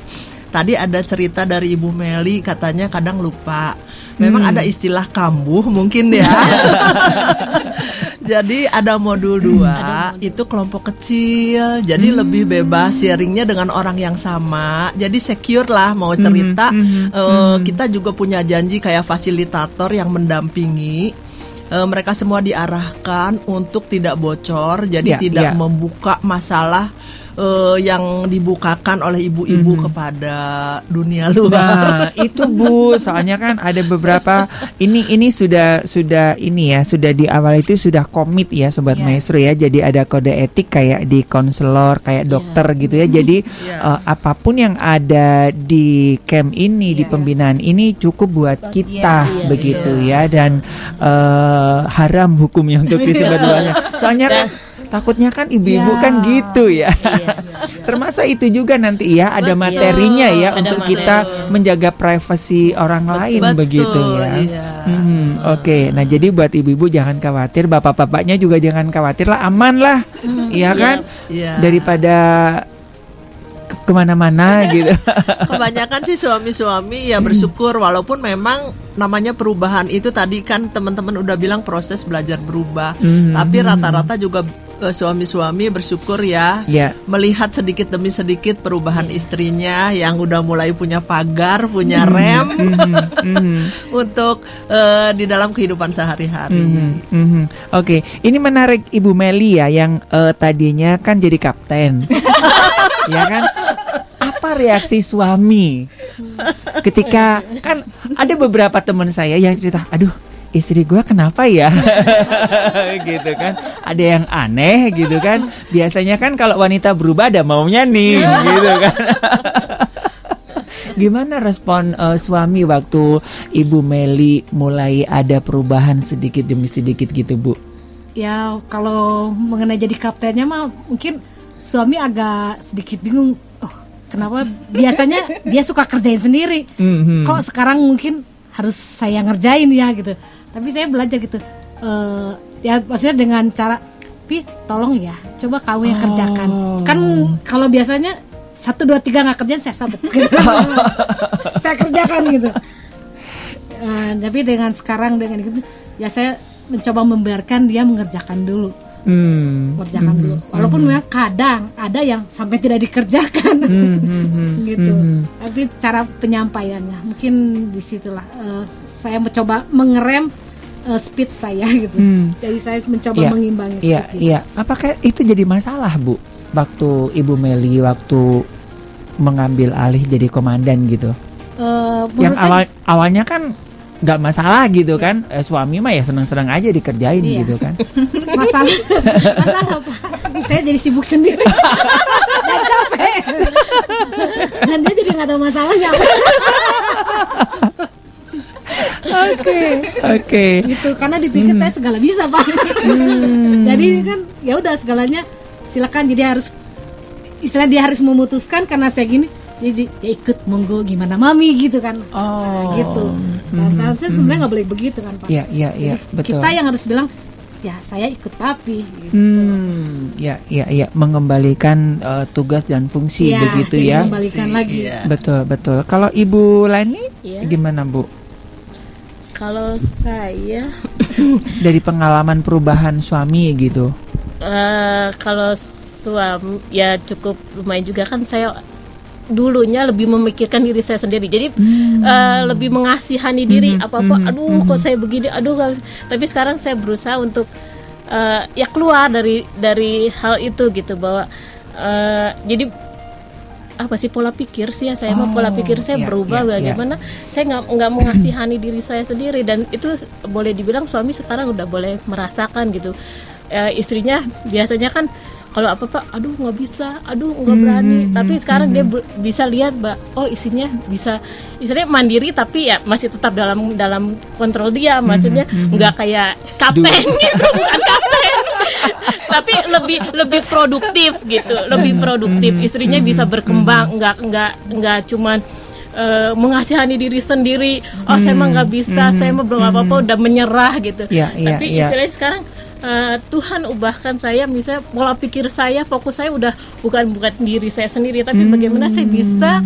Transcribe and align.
tadi 0.53 0.77
ada 0.77 1.01
cerita 1.01 1.43
dari 1.43 1.73
Ibu 1.73 1.89
Meli 1.91 2.45
katanya 2.45 2.87
kadang 2.87 3.19
lupa. 3.19 3.73
Memang 4.21 4.45
Hmm. 4.45 4.51
ada 4.53 4.63
istilah 4.63 5.09
kambuh 5.09 5.65
mungkin 5.65 6.13
ya. 6.13 6.29
Jadi 8.23 8.65
ada 8.65 8.97
modul 8.97 9.43
2 9.43 10.15
itu 10.21 10.43
kelompok 10.45 10.95
kecil, 10.95 11.83
jadi 11.83 12.07
Hmm. 12.09 12.19
lebih 12.23 12.43
bebas 12.45 12.95
sharingnya 12.97 13.43
dengan 13.43 13.69
orang 13.69 13.99
yang 13.99 14.15
sama. 14.15 14.95
Jadi 14.95 15.19
secure 15.19 15.67
lah 15.67 15.91
mau 15.93 16.15
cerita. 16.15 16.71
mhm, 16.71 17.11
Eh, 17.13 17.57
Kita 17.63 17.85
juga 17.87 18.11
punya 18.11 18.41
janji 18.41 18.79
kayak 18.79 19.03
fasilitator 19.03 19.91
yang 19.91 20.09
mendampingi. 20.09 21.11
Eh, 21.67 21.87
mereka 21.89 22.13
semua 22.13 22.39
diarahkan 22.39 23.43
untuk 23.45 23.89
tidak 23.89 24.15
bocor, 24.15 24.87
jadi 24.87 25.09
Ya, 25.09 25.19
tidak 25.19 25.47
ya. 25.51 25.53
membuka 25.53 26.21
masalah 26.21 26.93
eh, 27.35 27.77
yang 27.81 28.27
dibukakan 28.27 29.01
oleh 29.03 29.29
ibu-ibu 29.29 29.89
kepada 29.89 30.37
dunia 30.87 31.33
luar. 31.33 31.53
Nah, 31.53 32.01
itu 32.27 32.45
Bu, 32.49 32.97
soalnya 32.97 33.37
kan 33.37 33.57
ada 33.59 33.81
beberapa 33.83 34.47
ini 34.77 35.09
ini 35.09 35.29
sudah 35.29 35.85
sudah 35.85 36.37
ini 36.37 36.77
ya, 36.77 36.81
sudah 36.85 37.11
di 37.13 37.27
awal 37.27 37.61
itu 37.61 37.77
sudah 37.77 38.05
komit 38.07 38.53
ya 38.53 38.69
sobat 38.69 39.01
Iya. 39.01 39.05
maestro 39.05 39.37
ya. 39.41 39.53
Jadi 39.53 39.79
ada 39.81 40.05
kode 40.05 40.31
etik 40.31 40.69
kayak 40.73 41.09
di 41.09 41.25
konselor, 41.25 42.01
kayak 42.01 42.29
dokter 42.29 42.67
gitu 42.77 42.95
ya. 43.01 43.07
Jadi 43.09 43.43
Iya. 43.43 43.77
eh, 43.81 43.99
apa 44.05 44.33
pun 44.37 44.61
yang 44.61 44.75
ada 44.77 45.49
di 45.49 46.17
camp 46.25 46.53
ini, 46.53 46.93
di 46.93 47.05
Iya. 47.05 47.11
pembinaan 47.11 47.59
ini 47.59 47.97
cukup 47.97 48.29
buat 48.29 48.61
kita 48.69 49.19
iya, 49.25 49.47
begitu 49.49 49.93
ya 50.03 50.25
dan 50.29 50.61
eh, 51.01 51.79
haram 51.89 52.37
hukumnya 52.37 52.81
untuk 52.81 53.01
disebarluaskan. 53.09 53.75
Soalnya 53.99 54.27
kan 54.29 54.47
takutnya 54.93 55.33
kan 55.33 55.49
ibu-ibu 55.49 55.89
Iya. 55.91 55.99
kan 55.99 56.13
gitu 56.21 56.65
ya. 56.69 56.93
Iya. 56.93 57.35
Termasuk 57.89 58.29
itu 58.29 58.47
juga 58.53 58.77
nanti 58.77 59.09
ya 59.11 59.33
ada 59.33 59.51
Betul. 59.51 59.65
materinya 59.65 60.29
ya 60.29 60.49
Ada 60.51 60.61
untuk 60.61 60.79
materi. 60.79 60.93
kita 60.93 61.17
menjaga 61.49 61.91
privasi 61.91 62.63
orang 62.73 63.05
lain 63.07 63.41
Betul, 63.43 63.57
begitu 63.57 64.01
ya. 64.15 64.31
iya. 64.39 64.63
Hmm, 64.85 65.27
Oke, 65.49 65.91
nah 65.91 66.05
jadi 66.05 66.29
buat 66.29 66.53
ibu-ibu 66.53 66.87
jangan 66.87 67.17
khawatir, 67.17 67.67
bapak-bapaknya 67.67 68.37
juga 68.37 68.57
jangan 68.57 68.87
khawatir 68.87 69.27
lah, 69.27 69.43
aman 69.43 69.75
lah, 69.77 69.99
iya 70.51 70.71
kan? 70.73 71.03
Iya. 71.27 71.59
Daripada 71.59 72.17
ke- 73.65 73.81
ke 73.81 73.93
mana-mana 73.93 74.63
gitu. 74.71 74.93
Kebanyakan 75.45 76.01
sih 76.05 76.17
suami-suami 76.17 77.09
ya 77.09 77.19
bersyukur 77.19 77.75
walaupun 77.77 78.21
memang 78.21 78.71
namanya 78.93 79.33
perubahan 79.33 79.89
itu 79.89 80.11
tadi 80.11 80.41
kan 80.41 80.69
teman-teman 80.69 81.17
udah 81.17 81.35
bilang 81.35 81.63
proses 81.63 82.03
belajar 82.03 82.37
berubah. 82.39 82.95
Mhm. 82.99 83.33
Tapi 83.33 83.57
rata-rata 83.61 84.15
juga 84.15 84.45
suami-suami 84.91 85.71
bersyukur 85.71 86.19
ya 86.19 86.67
Ya. 86.67 86.99
melihat 87.07 87.55
sedikit 87.55 87.87
demi 87.87 88.11
sedikit 88.11 88.59
perubahan 88.59 89.07
istrinya 89.07 89.95
yang 89.95 90.19
udah 90.19 90.43
mulai 90.43 90.75
punya 90.75 90.99
pagar, 90.99 91.69
punya 91.69 92.03
rem 92.03 92.47
Mhm, 92.59 92.93
mhm. 93.23 93.59
untuk 94.03 94.43
eh, 94.67 95.11
di 95.13 95.25
dalam 95.25 95.53
kehidupan 95.53 95.93
sehari-hari. 95.93 96.59
Mhm, 96.59 96.91
mhm. 97.13 97.43
Oke, 97.71 98.03
ini 98.19 98.39
menarik 98.39 98.89
Ibu 98.89 99.13
Meli 99.13 99.61
ya 99.61 99.69
yang 99.69 100.03
eh, 100.03 100.33
tadinya 100.33 100.97
kan 100.97 101.21
jadi 101.21 101.37
kapten, 101.37 102.09
ya 103.13 103.23
kan? 103.29 103.45
Apa 104.23 104.57
reaksi 104.57 104.99
suami 104.99 105.87
ketika 106.81 107.43
kan 107.61 107.87
ada 108.15 108.35
beberapa 108.35 108.79
teman 108.81 109.11
saya 109.11 109.37
yang 109.37 109.55
cerita, 109.55 109.87
aduh 109.89 110.11
istri 110.53 110.85
gua 110.85 111.01
kenapa 111.01 111.49
ya 111.49 111.73
gitu 113.09 113.33
kan 113.35 113.57
ada 113.83 114.05
yang 114.05 114.25
aneh 114.29 114.93
gitu 114.93 115.17
kan 115.19 115.49
biasanya 115.73 116.21
kan 116.21 116.37
kalau 116.37 116.61
wanita 116.61 116.93
berubah 116.93 117.33
ada 117.33 117.41
maunya 117.41 117.89
nih 117.89 118.21
gitu 118.47 118.71
kan 118.79 118.97
Gimana 120.93 121.41
respon 121.41 121.97
eh, 121.97 122.19
suami 122.21 122.69
waktu 122.69 123.21
Ibu 123.53 123.81
Meli 123.81 124.45
mulai 124.53 125.09
ada 125.09 125.41
perubahan 125.41 126.05
sedikit 126.05 126.45
demi 126.45 126.69
sedikit 126.69 127.09
gitu, 127.09 127.35
Bu? 127.41 127.57
Ya 128.13 128.61
kalau 128.69 129.33
mengenai 129.33 129.81
jadi 129.81 129.97
kaptennya 129.97 130.45
mah 130.45 130.69
mungkin 130.85 131.25
suami 131.65 131.97
agak 131.97 132.61
sedikit 132.61 133.01
bingung. 133.01 133.41
Oh, 133.65 133.73
kenapa 134.13 134.45
biasanya 134.69 135.41
dia 135.49 135.63
suka 135.65 135.89
kerjain 135.89 136.21
sendiri. 136.21 136.69
Mhm. 136.77 137.25
Kok 137.25 137.41
sekarang 137.41 137.81
mungkin 137.81 138.29
harus 138.53 138.77
saya 138.77 139.25
ngerjain 139.25 139.69
ya 139.73 139.91
gitu. 139.97 140.13
Tapi 140.53 140.69
saya 140.69 140.87
belajar 140.89 141.19
gitu. 141.19 141.39
Eh 141.83 142.33
ya 142.63 142.79
maksudnya 142.79 143.17
dengan 143.17 143.49
cara 143.51 143.77
Pi 144.23 144.47
tolong 144.71 144.95
ya, 144.97 145.19
coba 145.35 145.59
kamu 145.67 145.83
yang 145.93 145.99
kerjakan. 145.99 146.49
Oh. 146.49 146.81
Kan 146.87 146.99
kalau 147.43 147.67
biasanya 147.67 148.23
satu 148.55 148.87
dua 148.87 149.03
tiga 149.03 149.27
nggak 149.27 149.43
kerjaan 149.43 149.61
saya 149.65 149.75
sabut 149.75 149.99
gitu. 150.15 150.29
saya 151.59 151.75
kerjakan 151.75 152.23
gitu 152.31 152.51
Eh, 153.83 154.13
tapi 154.15 154.47
dengan 154.47 154.71
sekarang 154.71 155.19
dengan 155.19 155.43
itu 155.43 155.59
ya 155.99 156.07
saya 156.07 156.39
mencoba 156.71 157.03
membiarkan 157.03 157.67
dia 157.67 157.83
mengerjakan 157.83 158.47
dulu 158.47 158.71
Hmm. 159.03 159.75
mengerjakan 159.75 160.15
dulu 160.15 160.37
walaupun 160.49 160.81
memang 160.81 161.07
kadang 161.07 161.61
ada 161.75 162.01
yang 162.01 162.23
sampai 162.27 162.57
tidak 162.57 162.79
dikerjakan 162.81 163.57
Hmm, 163.61 163.99
hmm, 163.99 164.27
hmm, 164.29 164.51
gitu 164.69 164.93
hmm, 164.93 165.03
hmm. 165.03 165.21
tapi 165.39 165.61
cara 165.77 166.01
penyampaiannya 166.07 166.99
mungkin 167.05 167.33
di 167.69 167.81
situlah 167.81 168.23
eh, 168.37 168.63
saya 168.67 169.19
mencoba 169.19 169.67
mengerem 169.69 170.31
eh, 170.85 170.99
speed 170.99 171.31
saya 171.33 171.67
gitu 171.67 171.95
Hmm. 171.95 172.31
jadi 172.37 172.59
saya 172.59 172.79
mencoba 172.85 173.19
Iya, 173.19 173.31
mengimbangi 173.31 173.77
Iya, 173.81 174.01
speed 174.05 174.21
iya. 174.21 174.39
Apakah 174.53 174.95
itu 175.01 175.21
jadi 175.21 175.43
masalah, 175.45 175.95
Bu? 175.97 176.15
Waktu 176.53 176.91
Ibu 177.13 177.35
Meli 177.35 177.81
waktu 177.81 178.45
mengambil 179.17 179.73
alih 179.73 180.03
jadi 180.03 180.27
komandan 180.27 180.85
gitu. 180.87 181.11
Eh, 181.55 182.03
Yang 182.13 182.13
menurut 182.15 182.37
saya- 182.37 182.49
awal 182.49 182.63
awalnya 182.87 183.23
kan 183.23 183.43
nggak 184.03 184.19
masalah 184.19 184.67
gitu 184.69 184.99
kan. 184.99 185.23
Eh, 185.31 185.41
suami 185.41 185.79
mah 185.79 185.95
ya 185.95 186.03
seneng-seneng 186.03 186.51
aja 186.51 186.69
dikerjain 186.69 187.23
Iya. 187.23 187.47
gitu 187.47 187.55
kan. 187.57 187.73
masalah. 188.41 188.77
Masalah 189.39 189.73
apa 189.79 189.93
saya 190.43 190.61
jadi 190.61 190.79
sibuk 190.79 191.07
sendiri. 191.07 191.39
Dan 192.49 192.61
capek. 192.67 193.23
Dan 194.67 194.79
dia 194.83 194.93
jadi 194.99 195.11
nggak 195.15 195.29
tahu 195.31 195.39
masalahnya. 195.39 195.91
Oke, 199.03 199.61
oke. 200.01 200.47
gitu 200.65 200.89
karena 200.97 201.17
dipikir 201.21 201.53
saya 201.55 201.71
segala 201.71 201.99
bisa 202.01 202.25
pak. 202.27 202.47
Jadi 203.69 203.87
kan 204.03 204.21
ya 204.41 204.55
udah 204.59 204.75
segalanya 204.75 205.23
silakan. 205.69 206.09
Jadi 206.09 206.23
harus 206.23 206.47
istilah 207.43 207.67
dia 207.67 207.83
harus 207.85 207.99
memutuskan 208.01 208.65
karena 208.65 208.89
saya 208.89 209.07
gini 209.07 209.27
jadi 209.63 209.85
ya 210.01 210.11
ikut 210.13 210.39
monggo 210.45 210.83
gimana 210.83 211.15
mami 211.15 211.55
gitu 211.57 211.79
kan 211.79 211.97
Oh. 212.11 212.75
gitu 212.75 213.05
nah, 213.51 213.69
nah, 213.71 213.89
saya 213.93 214.11
sebenarnya 214.11 214.39
nggak 214.43 214.53
boleh 214.53 214.67
begitu 214.67 214.99
kan 214.99 215.15
pak 215.17 215.29
Iya, 215.29 215.45
iya, 215.49 215.71
iya, 215.73 215.95
Jadi 215.95 216.13
betul. 216.13 216.31
kita 216.37 216.49
yang 216.51 216.67
harus 216.67 216.83
bilang 216.83 217.07
ya 217.63 217.79
saya 217.79 218.11
ikut 218.11 218.35
papi 218.35 218.83
gitu. 218.83 219.15
Hmm, 219.15 220.11
ya, 220.19 220.43
ya, 220.49 220.67
ya, 220.67 220.91
mengembalikan 220.93 221.79
eh, 221.97 222.27
tugas 222.29 222.67
dan 222.67 222.87
fungsi 222.87 223.31
Iya, 223.31 223.39
begitu 223.41 223.77
ya. 223.79 224.03
Kembalikan 224.03 224.49
lagi. 224.51 224.79
Iya. 224.83 225.07
Betul, 225.07 225.47
betul. 225.47 225.79
Kalau 225.85 226.11
Ibu 226.11 226.43
Lani 226.67 227.07
Iya. 227.23 227.47
gimana, 227.47 227.87
Bu? 227.87 228.03
Kalau 229.33 229.75
saya 229.79 230.75
Dari 231.65 231.79
pengalaman 231.79 232.41
perubahan 232.41 232.99
suami 232.99 233.55
gitu. 233.55 233.95
eh, 234.39 235.09
kalau 235.17 235.55
suami 235.55 236.59
ya 236.69 236.99
cukup 236.99 237.39
lumayan 237.55 237.87
juga 237.87 238.03
kan 238.03 238.27
saya 238.27 238.51
dulunya 239.33 239.89
lebih 239.89 240.07
memikirkan 240.07 240.63
diri 240.63 240.85
saya 240.85 241.01
sendiri. 241.01 241.27
Jadi 241.27 241.51
eh, 242.05 242.41
lebih 242.47 242.69
mengasihani 242.71 243.45
diri 243.49 243.81
apa 243.81 244.05
apa 244.05 244.31
aduh 244.31 244.63
kok 244.69 244.79
saya 244.79 244.95
begini 245.01 245.33
aduh 245.33 245.57
tapi 246.07 246.25
sekarang 246.29 246.61
saya 246.61 246.77
berusaha 246.77 247.17
untuk 247.19 247.49
eh, 248.13 248.43
ya 248.53 248.67
keluar 248.69 249.09
dari 249.09 249.43
dari 249.57 250.13
hal 250.13 250.39
itu 250.39 250.69
gitu 250.71 250.95
bahwa 251.01 251.27
eh, 251.77 252.31
jadi 252.45 252.65
apa 253.83 253.99
sih 253.99 254.13
pola 254.13 254.31
pikir 254.31 254.71
sih 254.71 254.93
ya 254.93 254.95
saya 254.95 255.17
mah 255.17 255.33
pola 255.35 255.51
Oh, 255.51 255.57
pikir 255.59 255.83
saya 255.83 255.99
iya, 255.99 256.07
berubah 256.07 256.45
iya, 256.45 256.49
iya. 256.49 256.55
bagaimana. 256.55 256.95
Saya 257.29 257.45
nggak 257.51 257.63
nggak 257.73 257.91
mengasihani 257.91 258.57
diri 258.63 258.81
saya 258.85 259.03
sendiri 259.03 259.43
dan 259.43 259.67
itu 259.75 259.99
boleh 260.29 260.55
dibilang 260.55 260.87
suami 260.87 261.11
sekarang 261.11 261.51
udah 261.51 261.67
boleh 261.67 261.99
merasakan 262.07 262.71
gitu. 262.71 262.95
Eh, 263.53 263.77
istrinya 263.77 264.23
biasanya 264.49 264.89
kan 264.89 265.11
kalau 265.53 265.69
apa 265.69 265.85
apa 265.85 266.01
aduh 266.17 266.33
nggak 266.33 266.57
bisa. 266.57 266.99
Aduh 267.05 267.37
nggak 267.37 267.57
berani. 267.61 267.99
tapi 268.09 268.41
sekarang 268.41 268.73
dia 268.73 268.85
be- 268.89 269.05
bisa 269.21 269.45
lihat 269.45 269.77
mbak. 269.77 270.01
Oh 270.17 270.25
istrinya 270.25 270.73
bisa 270.89 271.21
istrinya 271.61 271.93
mandiri 271.93 272.33
tapi 272.33 272.73
ya 272.73 272.81
masih 272.89 273.13
tetap 273.13 273.37
dalam 273.37 273.77
dalam 273.77 274.17
kontrol 274.41 274.73
dia. 274.73 275.05
Maksudnya 275.05 275.45
nggak 275.49 275.93
kayak 276.01 276.41
kapten 276.57 277.05
gitu 277.05 277.47
bukan 277.53 277.81
kapten. 277.85 278.37
Tapi 279.33 279.53
lebih 279.65 279.99
lebih 280.13 280.43
produktif 280.45 281.17
gitu 281.25 281.57
lebih 281.69 281.97
produktif. 281.97 282.53
istrinya 282.61 283.01
bisa 283.01 283.25
berkembang 283.25 283.97
nggak 283.97 284.17
nggak 284.29 284.53
nggak 284.77 284.99
cuman 285.09 285.41
eh, 285.97 286.33
mengasihani 286.37 286.97
diri 287.01 287.21
sendiri. 287.21 287.75
Oh 288.09 288.17
saya 288.17 288.37
mah 288.37 288.49
nggak 288.53 288.69
bisa 288.69 289.09
saya 289.13 289.33
mah 289.33 289.45
belum 289.45 289.73
apa 289.73 289.85
apa 289.85 289.95
udah 290.05 290.17
menyerah 290.21 290.75
gitu. 290.85 291.05
Iya, 291.09 291.33
iya, 291.37 291.49
tapi 291.57 291.65
iya. 291.73 291.89
istilahnya 291.89 292.13
sekarang 292.13 292.43
eh, 292.83 293.17
Tuhan 293.25 293.65
ubahkan 293.65 294.15
saya 294.17 294.45
misalnya 294.45 294.83
pola 294.85 295.15
pikir 295.15 295.47
saya 295.47 295.83
fokus 295.83 296.19
saya 296.19 296.29
udah 296.29 296.51
bukan 296.79 297.11
bukan 297.11 297.33
diri 297.39 297.67
saya 297.67 297.87
sendiri 297.87 298.21
tapi 298.21 298.43
bagaimana 298.45 298.87
saya 298.87 299.07
bisa 299.09 299.63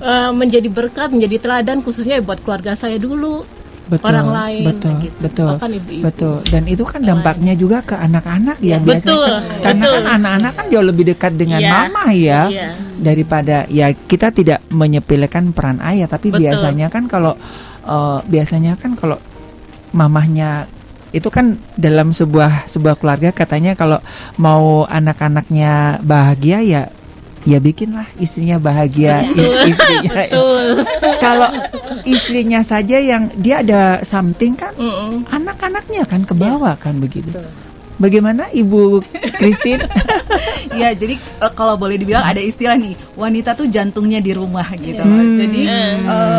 eh, 0.00 0.30
menjadi 0.32 0.66
berkat 0.66 1.10
menjadi 1.10 1.36
teladan 1.38 1.78
khususnya 1.80 2.18
buat 2.20 2.40
keluarga 2.40 2.72
saya 2.72 2.96
dulu 2.96 3.42
Betul, 3.90 4.06
orang 4.06 4.30
lain 4.30 4.64
betul, 4.70 4.92
gitu. 5.02 5.18
betul, 5.18 5.50
Bahkan 5.50 5.70
ibu-ibu. 5.74 6.02
betul. 6.06 6.34
Dan 6.46 6.62
itu 6.64 6.86
kan 6.86 7.02
dampaknya 7.02 7.58
juga 7.58 7.82
ke 7.82 7.98
anak-anak 7.98 8.62
ya, 8.62 8.70
Ya, 8.70 8.78
biasanya. 8.78 9.02
betul, 9.02 9.26
kan- 9.26 9.42
karena 9.66 9.82
betul. 9.82 9.94
kan 9.98 10.04
anak-anak 10.14 10.52
kan 10.54 10.66
jauh 10.70 10.86
lebih 10.86 11.04
dekat 11.10 11.32
dengan 11.34 11.58
Iya, 11.58 11.70
mama 11.74 12.04
ya 12.14 12.40
iya. 12.46 12.68
daripada 12.94 13.66
ya 13.66 13.90
kita 13.90 14.30
tidak 14.30 14.62
menyepelekan 14.70 15.50
peran 15.50 15.82
ayah, 15.82 16.06
tapi 16.06 16.30
Betul. 16.30 16.38
biasanya 16.46 16.86
kan 16.86 17.10
kalau 17.10 17.34
eh, 17.82 18.18
biasanya 18.30 18.78
kan 18.78 18.94
kalau 18.94 19.18
mamahnya 19.90 20.70
itu 21.10 21.26
kan 21.26 21.58
dalam 21.74 22.14
sebuah 22.14 22.66
sebuah 22.66 22.94
keluarga 22.96 23.30
katanya 23.30 23.74
kalau 23.74 23.98
mau 24.36 24.86
anak-anaknya 24.86 25.98
bahagia 26.00 26.62
ya 26.62 26.82
ya 27.42 27.56
bikinlah 27.56 28.04
istrinya 28.20 28.60
bahagia 28.60 29.24
Betul. 29.26 29.40
is- 29.40 29.72
istrinya 29.72 30.12
betul 30.12 30.66
kalau 31.18 31.48
istrinya 32.04 32.60
saja 32.60 33.00
yang 33.00 33.32
dia 33.34 33.64
ada 33.64 34.04
something 34.04 34.54
kan 34.54 34.76
Mm-mm. 34.76 35.24
anak-anaknya 35.26 36.04
kan 36.04 36.22
ke 36.22 36.36
bawah 36.36 36.76
kan 36.76 37.00
begitu. 37.00 37.32
Bagaimana 38.00 38.48
Ibu 38.50 39.04
Christine? 39.36 39.84
Ya, 40.70 40.94
jadi 40.94 41.18
eh, 41.18 41.52
kalau 41.52 41.74
boleh 41.74 41.98
dibilang 41.98 42.22
ada 42.22 42.38
istilah 42.38 42.72
nih, 42.72 42.94
wanita 43.12 43.52
tuh 43.52 43.66
jantungnya 43.66 44.22
di 44.22 44.30
rumah 44.30 44.64
gitu. 44.72 45.02
Hmm. 45.02 45.34
Jadi 45.34 45.66
eh, 45.66 45.94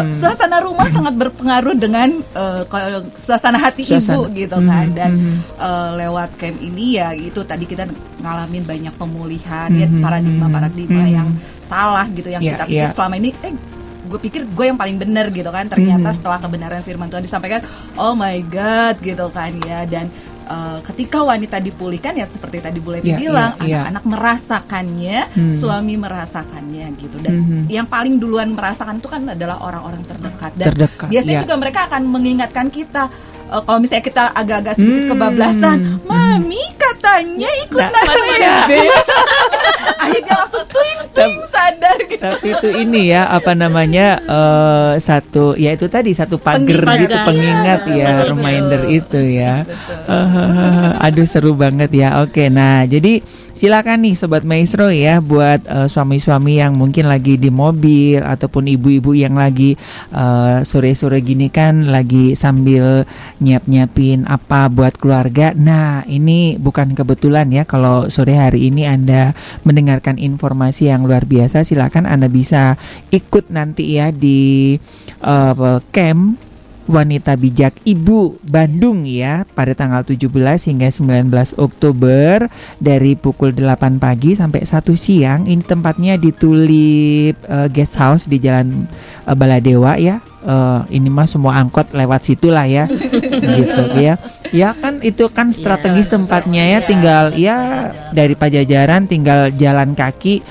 suasana 0.09 0.63
rumah 0.63 0.87
sangat 0.87 1.13
berpengaruh 1.13 1.75
dengan 1.75 2.23
kalau 2.65 3.03
suasana 3.13 3.59
hati 3.59 3.83
Suasana. 3.83 4.15
ibu 4.15 4.31
gitu 4.33 4.57
kan. 4.57 4.87
Hmm, 4.87 4.95
Dan 4.95 5.11
hmm. 5.13 5.35
eh, 5.59 5.89
lewat 5.99 6.29
camp 6.37 6.57
ini 6.57 6.95
ya 6.95 7.11
itu 7.11 7.43
tadi 7.43 7.67
kita 7.67 7.85
ngalamin 8.17 8.63
banyak 8.63 8.93
pemulihan 8.95 9.69
ya 9.69 9.85
Hmm, 9.85 9.99
paradigma-paradigma 9.99 11.03
hmm. 11.03 11.13
yang 11.13 11.29
salah 11.61 12.07
gitu 12.07 12.29
yang 12.29 12.41
Ya, 12.41 12.55
kita 12.55 12.63
pikir 12.65 12.87
ya. 12.87 12.95
selama 12.95 13.15
ini 13.17 13.29
eh 13.37 13.53
gue 14.01 14.19
pikir 14.21 14.43
gue 14.45 14.65
yang 14.65 14.75
paling 14.75 14.95
benar 14.95 15.27
gitu 15.29 15.47
kan 15.47 15.67
ternyata 15.67 16.07
Hmm. 16.07 16.15
setelah 16.15 16.37
kebenaran 16.37 16.81
firman 16.81 17.07
Tuhan 17.07 17.21
disampaikan 17.21 17.61
oh 17.95 18.11
my 18.11 18.39
god 18.43 18.95
gitu 18.99 19.27
kan 19.29 19.55
ya 19.61 19.83
dan 19.85 20.07
eh, 20.51 20.79
ketika 20.83 21.23
wanita 21.23 21.57
dipulihkan 21.57 22.11
ya 22.13 22.27
seperti 22.27 22.59
tadi 22.59 22.77
boleh 22.77 22.99
dibilang 22.99 23.55
ya, 23.57 23.63
ya. 23.63 23.79
anak-anak 23.87 24.03
merasakannya 24.05 25.19
Hmm. 25.31 25.53
suami 25.53 25.95
merasakannya 25.95 26.85
gitu 26.97 27.17
dan 27.17 27.33
Mhm. 27.39 27.61
yang 27.71 27.87
paling 27.87 28.19
duluan 28.19 28.51
merasakan 28.51 28.99
itu 28.99 29.07
kan 29.07 29.23
adalah 29.25 29.63
orang-orang 29.63 30.03
terdekat 30.03 30.51
dan 30.59 30.67
Terdekat, 30.69 31.07
biasanya 31.07 31.37
ya. 31.39 31.43
juga 31.43 31.55
mereka 31.55 31.79
akan 31.87 32.01
mengingatkan 32.05 32.67
kita 32.67 33.03
eh, 33.51 33.61
kalau 33.61 33.77
misalnya 33.77 34.03
kita 34.03 34.23
agak-agak 34.31 34.73
sedikit 34.73 35.01
Hmm. 35.01 35.11
kebablasan 35.11 35.77
mami 36.01 36.63
katanya 36.73 37.49
ikut 37.61 37.81
Nah, 37.81 37.91
naik 37.91 38.71
akhirnya 40.01 40.33
langsung 40.35 40.65
tuing 40.65 40.99
tuing 41.11 41.41
sadar 41.45 41.97
gitu 42.01 42.21
Tapi 42.21 42.47
itu 42.49 42.67
ini 42.75 43.01
ya 43.09 43.27
apa 43.27 43.51
namanya 43.53 44.07
eh, 44.19 44.93
satu 44.97 45.53
ya 45.55 45.71
itu 45.71 45.85
tadi 45.87 46.11
satu 46.11 46.37
pagar 46.37 46.81
gitu 46.97 47.11
Pagar. 47.11 47.25
pengingat 47.25 47.81
Iya, 47.83 47.97
ya 47.97 48.11
betul. 48.15 48.29
reminder 48.31 48.81
itu 48.87 49.19
ya. 49.33 49.53
Betul. 49.63 49.97
Eh, 50.07 50.91
aduh 51.01 51.25
seru 51.25 51.51
banget 51.53 51.91
ya. 51.91 52.21
Oke, 52.21 52.47
nah 52.47 52.83
jadi 52.83 53.19
silakan 53.61 54.01
nih 54.01 54.17
sobat 54.17 54.41
maestro 54.41 54.89
ya 54.89 55.21
buat 55.21 55.61
eh, 55.69 55.85
suami-suami 55.85 56.57
yang 56.57 56.73
mungkin 56.73 57.05
lagi 57.05 57.37
di 57.37 57.53
mobil 57.53 58.17
ataupun 58.17 58.65
ibu-ibu 58.65 59.13
yang 59.13 59.37
lagi 59.37 59.77
eh, 60.09 60.65
sore-sore 60.65 61.21
gini 61.21 61.53
kan 61.53 61.85
lagi 61.93 62.33
sambil 62.33 63.05
nyiap-nyiapin 63.37 64.25
apa 64.25 64.65
buat 64.65 64.97
keluarga. 64.97 65.53
Nah, 65.53 66.01
ini 66.09 66.57
bukan 66.57 66.97
kebetulan 66.97 67.53
ya 67.53 67.61
kalau 67.69 68.09
sore 68.09 68.33
hari 68.33 68.65
ini 68.65 68.89
Anda 68.89 69.37
mendengarkan 69.61 70.17
informasi 70.17 70.89
yang 70.89 71.05
luar 71.05 71.29
biasa, 71.29 71.61
silakan 71.61 72.09
Anda 72.09 72.33
bisa 72.33 72.81
ikut 73.13 73.53
nanti 73.53 73.93
ya 73.93 74.09
di 74.09 74.73
eh, 75.21 75.77
camp 75.93 76.50
Wanita 76.91 77.39
Bijak 77.39 77.79
Ibu 77.87 78.43
Bandung 78.43 79.07
ya 79.07 79.47
pada 79.55 79.71
tanggal 79.71 80.03
17 80.03 80.27
hingga 80.67 80.91
19 80.91 81.55
Oktober 81.55 82.51
dari 82.83 83.15
pukul 83.15 83.55
8 83.55 83.97
pagi 83.97 84.35
sampai 84.35 84.67
1 84.67 84.91
siang. 84.99 85.47
Ini 85.47 85.63
tempatnya 85.63 86.19
di 86.19 86.35
Tulip 86.35 87.39
eh, 87.47 87.67
Guest 87.71 87.95
House 87.95 88.27
di 88.27 88.37
Jalan 88.43 88.85
eh, 89.25 89.35
Baladewa 89.35 89.95
ya. 89.95 90.19
Eh, 90.41 90.81
ini 90.97 91.07
mah 91.07 91.29
semua 91.29 91.57
angkot 91.57 91.93
lewat 91.93 92.27
situ 92.27 92.49
lah 92.49 92.65
ya. 92.65 92.85
Gitu 93.57 93.83
ya. 93.97 94.15
Ya 94.51 94.75
kan 94.75 94.99
itu 94.99 95.29
kan 95.31 95.53
strategis 95.53 96.11
tempatnya 96.11 96.77
ya. 96.77 96.79
Tinggal 96.83 97.33
ya 97.37 97.89
dari 98.11 98.35
Pajajaran 98.35 99.07
tinggal 99.07 99.53
jalan 99.55 99.93
kaki 99.93 100.41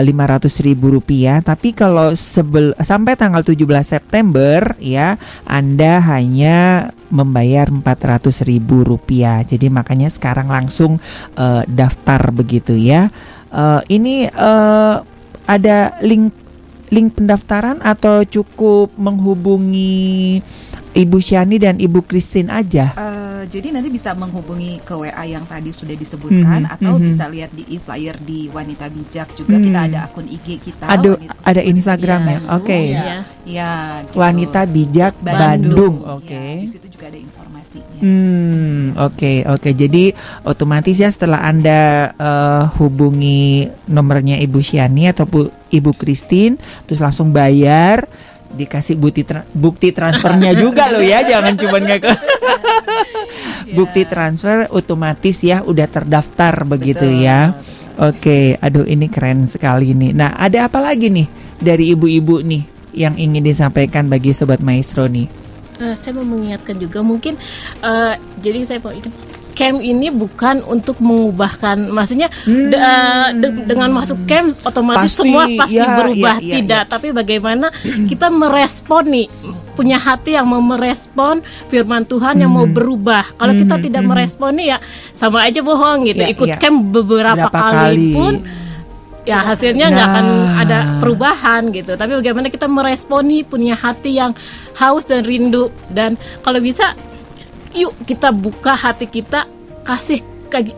lima 0.00 0.24
ratus 0.24 0.64
ribu 0.64 0.96
rupiah. 0.96 1.44
Tapi 1.44 1.76
kalau 1.76 2.16
sebel 2.16 2.72
sampai 2.80 3.20
tanggal 3.20 3.44
17 3.44 3.68
September 3.84 4.72
ya 4.80 5.20
Anda 5.44 6.00
hanya 6.00 6.88
membayar 7.08 7.68
400 7.68 8.48
ribu 8.48 8.84
rupiah. 8.84 9.44
Jadi 9.44 9.68
makanya 9.72 10.08
sekarang 10.12 10.48
langsung 10.48 11.00
eh, 11.36 11.62
daftar 11.68 12.32
begitu 12.32 12.76
ya. 12.76 13.08
Eh, 13.52 13.80
ini 13.92 14.28
eh, 14.28 14.96
ada 15.48 15.78
link 16.04 16.32
link 16.88 17.20
pendaftaran 17.20 17.84
atau 17.84 18.24
cukup 18.24 18.92
menghubungi 18.96 20.40
Ibu 20.90 21.18
Syani 21.18 21.56
dan 21.56 21.76
Ibu 21.76 22.02
Christine 22.02 22.48
aja? 22.48 22.92
Eh, 22.92 23.42
jadi 23.46 23.70
nanti 23.70 23.88
bisa 23.88 24.12
menghubungi 24.12 24.80
ke 24.80 24.92
WA 24.92 25.24
yang 25.24 25.44
tadi 25.44 25.70
sudah 25.70 25.92
disebutkan 25.92 26.64
Mhm, 26.64 26.74
atau 26.74 26.94
mhm. 26.94 27.04
bisa 27.04 27.24
lihat 27.26 27.50
di 27.50 27.64
e-flyer 27.70 28.16
di 28.18 28.48
Wanita 28.48 28.86
Bijak 28.86 29.28
juga 29.32 29.54
Hmm. 29.54 29.64
kita 29.64 29.78
ada 29.84 29.98
akun 30.04 30.26
IG 30.26 30.48
kita. 30.58 30.84
Ada 30.84 31.10
Wanita- 31.14 31.36
ada 31.42 31.60
Instagram 31.62 32.20
ya. 32.20 32.38
Bandung. 32.40 32.56
Oke. 32.56 32.78
Iya. 32.84 33.16
Ya, 33.44 33.70
gitu. 34.02 34.16
Wanita 34.16 34.60
bijak 34.64 35.14
Bandung. 35.18 35.40
Bandung. 35.40 35.94
Oke. 36.14 36.36
Ya, 36.36 36.60
di 36.60 36.68
situ 36.68 36.86
juga 36.90 37.06
ada 37.06 37.16
informasinya. 37.16 37.98
Hmm, 37.98 38.82
oke 38.94 39.32
oke. 39.48 39.68
Jadi 39.72 40.12
otomatis 40.42 40.94
ya 40.94 41.08
setelah 41.08 41.40
Anda 41.42 41.80
eh, 42.10 42.62
hubungi 42.76 43.40
nomornya 43.86 44.36
Ibu 44.36 44.60
Syani 44.60 45.08
atau 45.08 45.24
Bu- 45.24 45.52
Ibu 45.68 45.92
Christine 45.94 46.56
terus 46.84 46.98
langsung 46.98 47.30
bayar 47.30 48.04
dikasih 48.48 48.96
bukti 48.96 49.22
tra- 49.22 49.44
bukti 49.50 49.92
transfernya 49.92 50.56
juga 50.62 50.88
loh 50.88 51.04
ya, 51.04 51.20
jangan 51.22 51.54
cuma 51.56 51.76
nggak 51.78 52.00
bukti 53.78 54.02
transfer 54.08 54.66
otomatis 54.72 55.44
ya 55.44 55.60
udah 55.60 55.86
terdaftar 55.86 56.64
begitu 56.64 57.04
Betul, 57.04 57.24
ya. 57.24 57.40
betul. 57.52 57.76
Oke, 57.98 58.54
aduh 58.62 58.86
ini 58.86 59.10
keren 59.10 59.50
sekali 59.50 59.90
nih. 59.90 60.14
Nah, 60.14 60.38
ada 60.38 60.70
apa 60.70 60.78
lagi 60.78 61.10
nih 61.10 61.26
dari 61.58 61.90
ibu-ibu 61.90 62.38
nih 62.46 62.62
yang 62.94 63.18
ingin 63.18 63.42
disampaikan 63.42 64.06
bagi 64.06 64.30
sobat 64.30 64.62
maestro 64.62 65.10
nih? 65.10 65.26
Eh, 65.78 65.94
saya 65.98 66.14
mau 66.14 66.22
mengingatkan 66.22 66.78
juga 66.78 67.02
mungkin 67.02 67.34
eh, 67.82 68.14
jadi 68.38 68.58
saya 68.62 68.78
mau 68.78 68.94
ingat 68.94 69.10
camp 69.58 69.82
ini 69.82 70.06
bukan 70.08 70.62
untuk 70.62 71.02
mengubahkan 71.02 71.90
maksudnya 71.90 72.30
de- 72.46 72.78
eh, 72.78 73.26
de- 73.34 73.66
dengan 73.66 73.90
masuk 73.90 74.22
camp 74.24 74.54
otomatis 74.62 75.10
Pasti, 75.10 75.20
semua 75.20 75.42
pasti 75.50 75.74
ya, 75.74 75.98
berubah. 75.98 76.36
ya, 76.38 76.46
ya, 76.46 76.54
tidak 76.54 76.82
tapi 76.86 77.10
bagaimana 77.10 77.66
kita 78.06 78.30
merespon 78.30 79.02
nih 79.08 79.26
punya 79.74 79.94
hati 79.96 80.34
yang 80.34 80.46
mau 80.46 80.58
merespon 80.60 81.38
firman 81.66 82.02
Tuhan 82.02 82.34
yang 82.36 82.50
mau 82.50 82.66
berubah. 82.68 83.30
Kalau 83.32 83.50
kita 83.52 83.74
Mhm, 83.74 83.82
tidak 83.84 84.02
mhm. 84.02 84.08
merespon 84.08 84.50
nih 84.52 84.66
ya 84.68 84.78
sama 85.12 85.42
aja 85.42 85.60
bohong 85.60 86.02
gitu. 86.04 86.18
Ya, 86.18 86.28
ikut 86.28 86.48
ya. 86.48 86.56
camp 86.56 86.78
beberapa 86.88 87.46
Berapa 87.46 87.54
kali, 87.54 87.74
kali. 87.74 88.06
pun 88.10 88.32
ya 89.22 89.38
hasilnya 89.40 89.86
nggak 89.88 90.06
akan 90.08 90.26
Nah. 90.26 90.58
ada 90.58 90.78
perubahan 90.98 91.70
gitu. 91.70 91.94
Tapi 91.94 92.12
bagaimana 92.12 92.48
kita 92.48 92.66
meresponi 92.66 93.42
punya 93.42 93.74
hati 93.74 94.14
yang 94.14 94.34
haus 94.74 95.04
dan 95.04 95.22
rindu. 95.22 95.70
Dan 95.86 96.14
kalau 96.40 96.58
bisa 96.58 96.98
yuk 97.72 97.92
kita 98.02 98.28
buka 98.30 98.72
hati 98.72 99.04
kita 99.04 99.44
kasih 99.82 100.20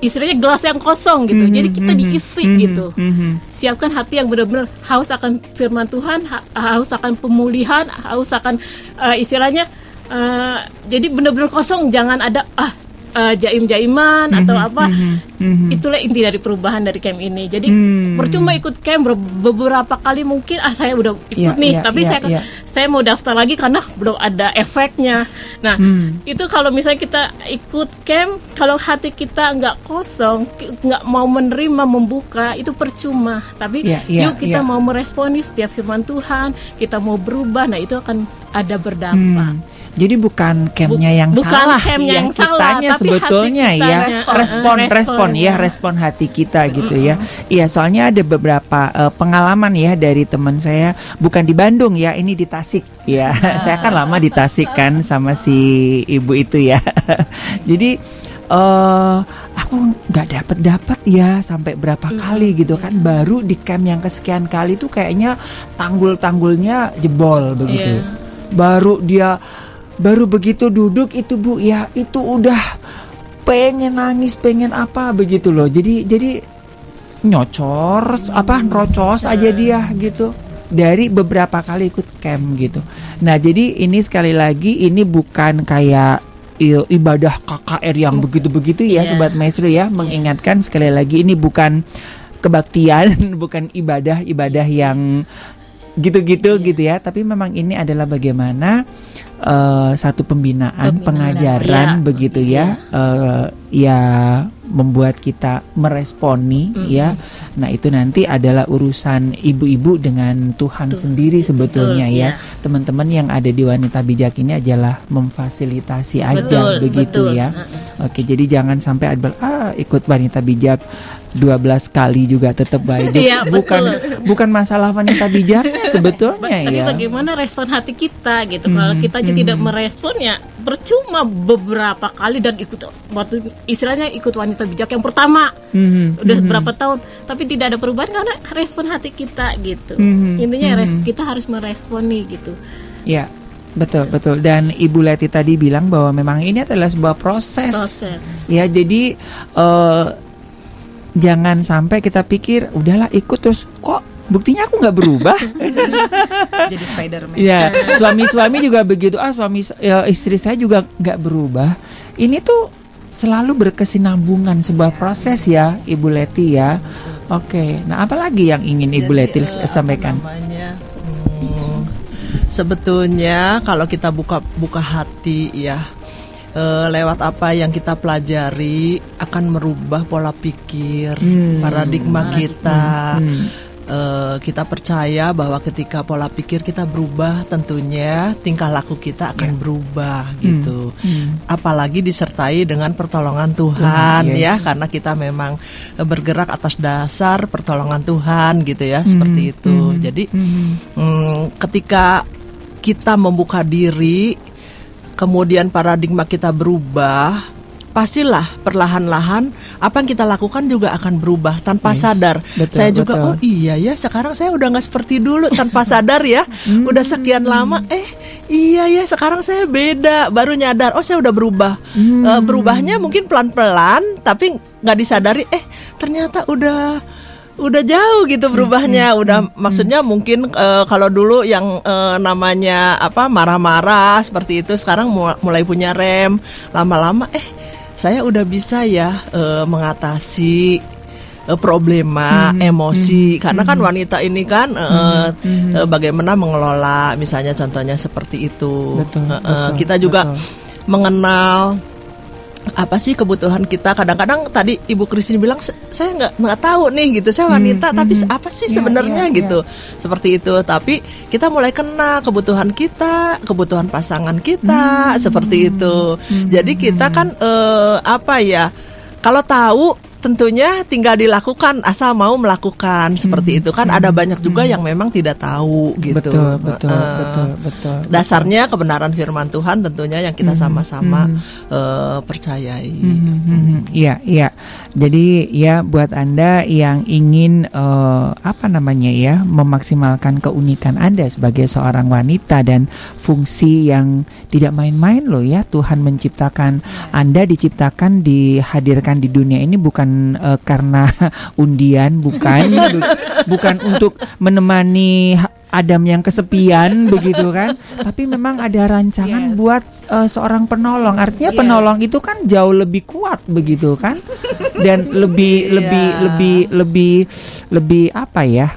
istilahnya 0.01 0.35
gelas 0.37 0.63
yang 0.63 0.77
kosong 0.77 1.25
gitu 1.25 1.45
Mhm, 1.45 1.53
jadi 1.53 1.69
kita 1.71 1.93
mhm, 1.93 1.99
diisi 2.01 2.43
mhm, 2.45 2.57
gitu 2.59 2.87
mhm. 2.93 3.31
siapkan 3.51 3.91
hati 3.91 4.19
yang 4.19 4.27
benar-benar 4.27 4.67
haus 4.83 5.07
akan 5.09 5.39
firman 5.55 5.87
Tuhan 5.87 6.27
ha- 6.27 6.43
haus 6.53 6.91
akan 6.91 7.15
pemulihan 7.15 7.87
haus 7.87 8.31
akan 8.31 8.59
eh, 8.99 9.17
istilahnya 9.17 9.71
eh, 10.09 10.59
jadi 10.87 11.07
benar-benar 11.09 11.47
kosong 11.49 11.87
jangan 11.89 12.19
ada 12.19 12.51
ah 12.57 12.75
eh, 13.13 13.35
jaim-jaiman 13.37 14.35
atau 14.37 14.57
apa 14.57 14.87
mhm, 14.87 15.15
mhm. 15.39 15.69
itulah 15.71 15.99
inti 15.99 16.19
dari 16.19 16.39
perubahan 16.39 16.83
dari 16.83 16.99
camp 16.99 17.19
ini 17.19 17.47
jadi 17.47 17.69
Hmm. 17.71 18.19
percuma 18.19 18.51
ikut 18.53 18.79
camp 18.81 19.07
ber- 19.07 19.15
beberapa 19.41 19.95
kali 19.97 20.23
mungkin 20.23 20.59
ah 20.59 20.71
saya 20.71 20.95
udah 20.95 21.15
ikut 21.29 21.39
Iya, 21.47 21.55
nih 21.57 21.73
iya, 21.73 21.81
tapi 21.81 22.01
iya, 22.01 22.09
saya 22.09 22.21
iya. 22.27 22.41
Saya 22.71 22.87
mau 22.87 23.03
daftar 23.03 23.35
lagi 23.35 23.55
karena 23.55 23.83
belum 23.93 24.15
ada 24.17 24.55
efeknya 24.55 25.27
nah 25.59 25.75
Hmm. 25.75 26.23
itu 26.25 26.47
kalau 26.47 26.71
misalnya 26.71 26.97
kita 26.97 27.23
ikut 27.51 27.91
camp 28.03 28.39
kalau 28.55 28.79
hati 28.79 29.11
kita 29.11 29.51
nggak 29.53 29.83
kosong 29.83 30.47
nggak 30.81 31.03
mau 31.05 31.27
menerima 31.27 31.83
membuka 31.85 32.55
itu 32.55 32.71
percuma 32.71 33.43
tapi 33.57 33.83
Iya, 33.83 34.01
iya, 34.07 34.23
yuk 34.25 34.39
kita 34.39 34.61
iya. 34.61 34.65
mau 34.65 34.79
meresponi 34.79 35.41
setiap 35.41 35.69
firman 35.69 36.01
Tuhan 36.03 36.53
kita 36.77 36.97
mau 36.97 37.17
berubah 37.17 37.67
nah 37.67 37.77
itu 37.77 37.93
akan 37.93 38.23
ada 38.53 38.77
berdampak 38.77 39.53
Hmm. 39.53 39.80
Jadi 39.99 40.15
bukan 40.15 40.71
campnya 40.71 41.11
yang 41.11 41.35
bukan 41.35 41.51
salah, 41.51 41.83
campnya 41.83 42.07
ya, 42.07 42.17
yang 42.23 42.29
salah, 42.31 42.47
kitanya 42.55 42.89
tapi 42.91 42.99
sebetulnya 43.03 43.69
hati 43.75 43.83
ya 43.83 43.99
respon, 44.07 44.35
Respon, 44.39 44.77
respon 44.87 45.29
ya, 45.35 45.43
ya. 45.43 45.53
respon 45.59 45.93
hati 45.99 46.27
kita 46.31 46.61
gitu 46.71 46.95
ya. 46.95 47.15
Iya, 47.51 47.67
soalnya 47.67 48.15
ada 48.15 48.23
beberapa 48.23 48.81
eh, 48.95 49.13
pengalaman 49.19 49.75
ya 49.75 49.99
dari 49.99 50.23
teman 50.25 50.63
saya, 50.63 50.95
bukan 51.19 51.43
di 51.43 51.55
Bandung 51.55 51.99
ya, 51.99 52.15
ini 52.15 52.39
di 52.39 52.47
Tasik 52.47 52.87
ya. 53.05 53.35
saya 53.65 53.83
kan 53.83 53.91
lama 53.91 54.17
di 54.23 54.31
Tasik 54.31 54.71
kan 54.73 55.03
sama 55.03 55.35
si 55.35 55.59
ibu 56.07 56.33
itu 56.39 56.63
ya. 56.63 56.79
Jadi 57.69 57.99
eh 58.51 59.17
aku 59.55 59.75
nggak 60.11 60.27
dapet 60.27 60.59
dapet 60.59 60.99
ya 61.07 61.39
sampai 61.39 61.79
berapa 61.79 62.11
kali 62.11 62.59
gitu 62.59 62.75
kan 62.75 62.91
baru 62.99 63.47
di 63.47 63.55
camp 63.55 63.87
yang 63.87 64.03
kesekian 64.03 64.51
kali 64.51 64.75
tuh 64.75 64.91
kayaknya 64.91 65.39
tanggul-tanggulnya 65.79 66.99
jebol 66.99 67.55
begitu 67.55 68.03
Iya. 68.03 68.03
baru 68.51 68.99
dia 68.99 69.39
baru 70.01 70.25
begitu 70.25 70.73
duduk 70.73 71.13
itu 71.13 71.37
bu 71.37 71.61
ya 71.61 71.93
itu 71.93 72.17
udah 72.17 72.81
pengen 73.45 74.01
nangis 74.01 74.41
pengen 74.41 74.73
apa 74.73 75.13
begitu 75.13 75.53
loh. 75.53 75.69
Jadi 75.69 76.09
jadi 76.09 76.41
nyocor 77.21 78.17
apa 78.33 78.65
nerocos 78.65 79.29
aja 79.29 79.53
dia 79.53 79.85
gitu. 79.93 80.33
Dari 80.71 81.11
beberapa 81.11 81.61
kali 81.61 81.91
ikut 81.91 82.23
camp 82.23 82.55
gitu. 82.57 82.81
Nah 83.27 83.37
jadi 83.37 83.83
ini 83.85 83.99
sekali 84.01 84.31
lagi 84.31 84.87
ini 84.87 85.03
bukan 85.03 85.67
kayak 85.67 86.23
ibadah 86.63 87.41
KKR 87.43 87.97
yang 87.97 88.21
begitu-begitu 88.21 88.85
ya 88.87 89.03
Iya. 89.03 89.11
sobat 89.13 89.35
maestro 89.35 89.67
ya. 89.67 89.91
Mengingatkan 89.91 90.63
sekali 90.63 90.89
lagi 90.89 91.27
ini 91.27 91.35
bukan 91.35 91.83
kebaktian 92.41 93.19
bukan 93.43 93.69
ibadah-ibadah 93.75 94.67
yang 94.71 95.27
gitu-gitu 95.99 96.63
gitu 96.63 96.81
ya. 96.87 97.03
Tapi 97.03 97.27
memang 97.27 97.51
ini 97.59 97.75
adalah 97.75 98.07
bagaimana 98.07 98.87
eh, 99.41 99.93
satu 99.97 100.23
pembinaan, 100.23 101.01
Pembinaan, 101.01 101.07
pengajaran 101.07 101.89
ya. 101.89 102.03
begitu 102.05 102.41
ya 102.41 102.65
eh, 102.93 103.45
ya 103.71 104.01
membuat 104.71 105.19
kita 105.19 105.67
meresponi 105.75 106.71
Mm-mm. 106.71 106.87
ya 106.87 107.19
nah 107.59 107.67
itu 107.67 107.91
nanti 107.91 108.23
adalah 108.23 108.67
urusan 108.71 109.35
ibu-ibu 109.35 109.99
dengan 109.99 110.55
Tuhan 110.55 110.95
Betul. 110.95 111.03
sendiri 111.03 111.41
sebetulnya 111.43 112.07
Betul, 112.07 112.19
ya 112.23 112.29
ya. 112.35 112.39
teman-teman 112.63 113.09
yang 113.11 113.29
ada 113.29 113.51
di 113.51 113.63
wanita 113.67 114.07
bijak 114.07 114.39
ini 114.39 114.63
adalah 114.63 115.03
memfasilitasi 115.11 116.23
aja 116.23 116.39
Betul, 116.47 116.73
begitu 116.87 117.23
betul. 117.27 117.39
ya. 117.39 117.49
Oke, 118.01 118.23
jadi 118.23 118.45
jangan 118.47 118.79
sampai 118.81 119.07
ada 119.19 119.29
ah 119.43 119.60
ikut 119.73 120.03
wanita 120.05 120.39
bijak 120.39 120.81
12 121.31 121.47
kali 121.89 122.27
juga 122.27 122.51
tetap 122.51 122.83
baik. 122.83 123.15
Iya, 123.17 123.47
bukan 123.47 123.83
betul. 123.87 124.27
bukan 124.27 124.49
masalah 124.49 124.91
wanita 124.91 125.27
bijaknya 125.27 125.87
sebetulnya 125.95 126.59
Tapi 126.61 126.75
ya. 126.75 126.85
bagaimana 126.85 127.31
respon 127.33 127.67
hati 127.67 127.93
kita 127.93 128.43
gitu? 128.45 128.67
Kalau 128.69 128.91
Mhm, 128.91 129.01
kita 129.01 129.17
aja 129.17 129.31
mhm. 129.31 129.39
tidak 129.39 129.57
merespon 129.57 130.15
ya 130.19 130.35
percuma 130.61 131.23
beberapa 131.23 132.11
kali 132.11 132.39
dan 132.39 132.55
ikut 132.55 132.83
waktu 133.09 133.41
istilahnya 133.65 134.11
ikut 134.11 134.33
wanita 134.33 134.67
bijak 134.67 134.91
yang 134.91 135.01
pertama 135.01 135.55
Mhm, 135.71 136.19
udah 136.19 136.37
mhm. 136.37 136.47
berapa 136.47 136.71
tahun 136.73 136.99
tapi 137.25 137.43
tidak 137.47 137.71
ada 137.71 137.79
perubahan 137.79 138.11
karena 138.11 138.35
respon 138.53 138.85
hati 138.85 139.11
kita 139.11 139.55
gitu. 139.61 139.95
Mhm, 139.95 140.35
Intinya 140.37 140.69
mhm. 140.69 140.79
res- 140.79 141.01
kita 141.01 141.23
harus 141.23 141.47
meresponi 141.47 142.27
gitu. 142.27 142.59
Ya. 143.03 143.31
Betul, 143.75 144.11
betul. 144.11 144.43
Dan 144.43 144.75
Ibu 144.75 145.01
Leti 145.05 145.31
tadi 145.31 145.55
bilang 145.55 145.87
bahwa 145.87 146.11
memang 146.11 146.43
ini 146.43 146.67
adalah 146.67 146.91
sebuah 146.91 147.15
proses. 147.15 147.71
proses 147.75 148.23
Ya, 148.51 148.67
jadi 148.67 149.15
eh, 149.55 150.07
jangan 151.15 151.63
sampai 151.63 152.03
kita 152.03 152.23
pikir 152.27 152.71
udahlah 152.75 153.11
ikut 153.11 153.39
terus 153.39 153.67
kok 153.83 154.03
buktinya 154.31 154.67
aku 154.67 154.75
nggak 154.79 154.97
berubah. 154.97 155.39
Jadi 156.73 156.85
Spiderman. 156.87 157.35
ya, 157.35 157.75
suami-suami 157.99 158.63
juga 158.63 158.87
begitu. 158.87 159.19
Ah, 159.19 159.35
suami 159.35 159.67
ya, 159.83 160.07
istri 160.07 160.39
saya 160.39 160.55
juga 160.55 160.87
nggak 160.87 161.19
berubah. 161.19 161.75
Ini 162.15 162.39
tuh 162.39 162.71
selalu 163.11 163.69
berkesinambungan 163.69 164.63
sebuah 164.63 164.95
proses 164.95 165.51
ya, 165.51 165.75
Ibu 165.83 166.09
Leti 166.15 166.55
ya. 166.55 166.79
Oke. 167.31 167.83
Nah, 167.87 168.07
apalagi 168.07 168.51
yang 168.55 168.63
ingin 168.63 168.91
Ibu 168.91 169.13
Leti 169.15 169.43
Jadi, 169.43 169.63
eh, 169.63 169.71
sampaikan? 169.71 170.19
namanya, 170.19 170.75
sebetulnya 172.51 173.63
kalau 173.63 173.87
kita 173.87 174.11
buka 174.11 174.43
buka 174.59 174.83
hati 174.83 175.55
ya 175.55 175.79
eh, 176.53 176.87
lewat 176.91 177.23
apa 177.23 177.55
yang 177.55 177.71
kita 177.71 177.95
pelajari 177.95 178.99
akan 179.23 179.45
merubah 179.55 180.03
pola 180.05 180.35
pikir 180.35 181.15
Hmm. 181.17 181.63
paradigma 181.63 182.29
kita 182.29 183.17
Hmm. 183.23 183.71
Eh, 183.91 184.39
kita 184.39 184.71
percaya 184.71 185.35
bahwa 185.35 185.59
ketika 185.59 186.07
pola 186.07 186.31
pikir 186.31 186.63
kita 186.63 186.87
berubah 186.87 187.43
tentunya 187.51 188.39
tingkah 188.39 188.71
laku 188.71 188.95
kita 188.95 189.35
akan 189.35 189.59
berubah 189.59 190.31
gitu 190.39 190.95
Hmm. 191.03 191.43
apalagi 191.51 191.99
disertai 191.99 192.63
dengan 192.63 192.95
pertolongan 192.95 193.51
Tuhan 193.51 194.31
Tuhan, 194.31 194.39
ya 194.39 194.55
yes. 194.55 194.63
karena 194.63 194.87
kita 194.87 195.19
memang 195.19 195.59
eh, 195.99 196.07
bergerak 196.07 196.55
atas 196.55 196.79
dasar 196.79 197.51
pertolongan 197.51 198.07
Tuhan 198.07 198.63
gitu 198.63 198.87
ya 198.87 199.03
seperti 199.03 199.59
itu 199.59 199.99
jadi 199.99 200.23
Hmm. 200.31 200.71
hmm, 200.95 201.59
ketika 201.59 202.23
kita 202.81 203.15
membuka 203.15 203.61
diri 203.63 204.35
kemudian 205.15 205.69
paradigma 205.69 206.25
kita 206.25 206.49
berubah 206.51 207.61
pastilah 207.91 208.47
perlahan-lahan 208.63 209.51
apa 209.77 209.99
yang 209.99 210.09
kita 210.09 210.23
lakukan 210.23 210.63
juga 210.65 210.95
akan 210.95 211.19
berubah 211.19 211.59
tanpa 211.59 211.91
Yes, 211.91 212.01
sadar 212.01 212.37
betul, 212.39 212.71
saya 212.71 212.91
juga 212.95 213.15
betul. 213.15 213.27
oh 213.27 213.37
iya 213.43 213.75
ya 213.75 213.93
sekarang 213.93 214.31
saya 214.31 214.55
udah 214.55 214.71
nggak 214.71 214.87
seperti 214.87 215.19
dulu 215.19 215.51
tanpa 215.51 215.83
sadar 215.83 216.23
ya 216.23 216.47
Hmm. 216.71 216.87
udah 216.87 217.03
sekian 217.03 217.43
lama 217.43 217.83
eh 217.89 218.07
iya 218.47 218.87
ya 218.87 219.03
sekarang 219.03 219.43
saya 219.43 219.67
beda 219.67 220.31
baru 220.31 220.55
nyadar 220.55 220.95
oh 220.95 221.03
saya 221.03 221.19
udah 221.19 221.35
berubah 221.35 221.75
Hmm. 221.91 222.23
Eh, 222.23 222.41
berubahnya 222.41 222.97
mungkin 222.97 223.27
pelan-pelan 223.27 224.23
tapi 224.23 224.55
nggak 224.81 224.97
disadari 224.97 225.43
eh 225.45 225.65
ternyata 225.97 226.47
udah 226.47 227.03
udah 227.61 227.83
jauh 227.85 228.25
gitu 228.25 228.49
berubahnya. 228.49 229.13
udah 229.15 229.53
maksudnya 229.53 230.01
mungkin 230.01 230.49
eh, 230.49 230.85
kalau 230.89 231.13
dulu 231.13 231.45
yang 231.45 231.85
eh, 231.85 232.17
namanya 232.17 232.97
apa 232.97 233.29
marah-marah 233.29 234.25
seperti 234.25 234.65
itu 234.65 234.73
sekarang 234.81 235.13
mu- 235.13 235.37
mulai 235.45 235.61
punya 235.63 235.93
rem. 235.93 236.41
Lama-lama 236.73 237.29
eh 237.31 237.45
saya 237.95 238.25
udah 238.25 238.45
bisa 238.49 238.89
ya 238.89 239.29
eh, 239.31 239.65
mengatasi 239.69 240.81
problema 241.59 242.55
emosi. 242.55 243.43
karena 243.43 243.67
kan 243.67 243.75
wanita 243.81 244.23
ini 244.23 244.43
kan 244.47 244.71
eh, 244.71 245.29
eh, 245.75 245.87
bagaimana 245.89 246.39
mengelola 246.39 247.19
misalnya 247.19 247.53
contohnya 247.53 247.99
seperti 247.99 248.47
itu. 248.49 249.03
Betul, 249.03 249.27
eh, 249.29 249.41
betul, 249.43 249.71
kita 249.77 249.95
juga 249.99 250.31
betul. 250.31 250.39
mengenal 250.87 251.77
apa 252.73 252.97
sih 252.97 253.13
kebutuhan 253.13 253.63
kita? 253.63 253.93
Kadang-kadang 253.93 254.47
tadi 254.49 254.77
ibu 254.87 255.05
Christine 255.05 255.39
bilang 255.39 255.59
"Se- 255.59 255.77
saya 255.89 256.11
nggak 256.13 256.33
nggak 256.37 256.59
tahu 256.59 256.83
nih 256.91 257.07
gitu. 257.19 257.31
Saya 257.31 257.51
wanita 257.51 257.91
tapi 257.91 258.13
apa 258.27 258.49
sih 258.49 258.67
Ya, 258.67 258.75
sebenarnya? 258.77 259.27
ya, 259.27 259.33
gitu. 259.33 259.59
seperti 259.97 260.37
itu. 260.37 260.55
Tapi 260.63 260.99
kita 261.27 261.47
mulai 261.47 261.71
kenal 261.71 262.21
kebutuhan 262.21 262.71
kita 262.71 263.41
kebutuhan 263.43 263.87
pasangan 263.87 264.37
kita 264.39 264.83
seperti 265.17 265.69
itu. 265.69 266.17
jadi 266.47 266.73
kita 266.73 267.07
kan 267.09 267.33
eh, 267.33 267.97
apa 268.01 268.39
ya 268.39 268.69
kalau 269.19 269.41
tahu 269.41 269.87
tentunya 270.21 270.85
tinggal 270.85 271.17
dilakukan 271.17 271.81
asal 271.83 272.13
mau 272.13 272.37
melakukan 272.37 273.17
seperti 273.17 273.65
itu 273.65 273.73
kan 273.73 273.89
ada 273.89 274.13
banyak 274.13 274.37
juga 274.45 274.69
yang 274.69 274.85
memang 274.85 275.09
tidak 275.09 275.41
tahu 275.41 275.97
gitu 275.97 276.21
Betul, 276.21 276.61
betul, 276.61 276.93
Heeh. 276.93 277.17
betul, 277.17 277.49
betul. 277.65 277.99
dasarnya 278.13 278.69
kebenaran 278.69 279.13
firman 279.17 279.49
Tuhan 279.49 279.81
tentunya 279.81 280.21
yang 280.21 280.37
kita 280.37 280.53
sama-sama 280.53 281.27
eh, 281.73 282.19
percayai. 282.21 282.93
Mhm, 282.93 283.35
mhm. 283.49 283.79
Iya, 283.91 284.21
iya. 284.23 284.49
Jadi 284.91 285.47
ya 285.51 285.81
buat 285.81 286.11
Anda 286.11 286.67
yang 286.67 287.07
ingin 287.07 287.67
eh, 287.67 288.29
apa 288.35 288.67
namanya 288.67 289.07
ya, 289.07 289.47
memaksimalkan 289.47 290.43
keunikan 290.43 290.99
Anda 290.99 291.31
sebagai 291.31 291.65
seorang 291.65 292.11
wanita 292.11 292.67
dan 292.67 292.91
fungsi 293.15 293.87
yang 293.87 294.27
tidak 294.49 294.75
main-main 294.75 295.23
loh 295.25 295.41
ya. 295.41 295.63
Tuhan 295.63 296.03
menciptakan 296.03 296.83
Anda 297.11 297.47
diciptakan 297.47 298.21
dihadirkan 298.21 299.23
di 299.23 299.31
dunia 299.31 299.63
ini 299.63 299.79
bukan 299.79 300.35
eh, 300.35 300.59
karena 300.61 301.07
undian, 301.63 302.19
bukan 302.19 302.63
Bu- 302.71 303.11
bukan 303.57 303.77
untuk 303.87 304.19
menemani 304.37 305.39
Adam 305.71 306.03
yang 306.03 306.19
kesepian 306.19 306.91
begitu 307.15 307.55
kan 307.55 307.79
tapi 307.97 308.27
memang 308.27 308.59
ada 308.59 308.91
rancangan 308.91 309.55
Yes. 309.55 309.55
buat 309.55 309.83
eh, 310.11 310.27
seorang 310.27 310.67
penolong 310.67 311.15
artinya 311.15 311.55
Iya. 311.55 311.61
penolong 311.63 311.99
itu 312.03 312.19
kan 312.19 312.43
jauh 312.43 312.75
lebih 312.75 313.07
kuat 313.07 313.39
begitu 313.47 313.95
kan 313.95 314.19
dan 314.81 315.09
lebih 315.23 315.57
Iya. 315.61 315.73
lebih 315.73 316.07
lebih 316.21 316.57
lebih 316.71 317.17
lebih 317.69 318.05
apa 318.13 318.43
ya 318.43 318.69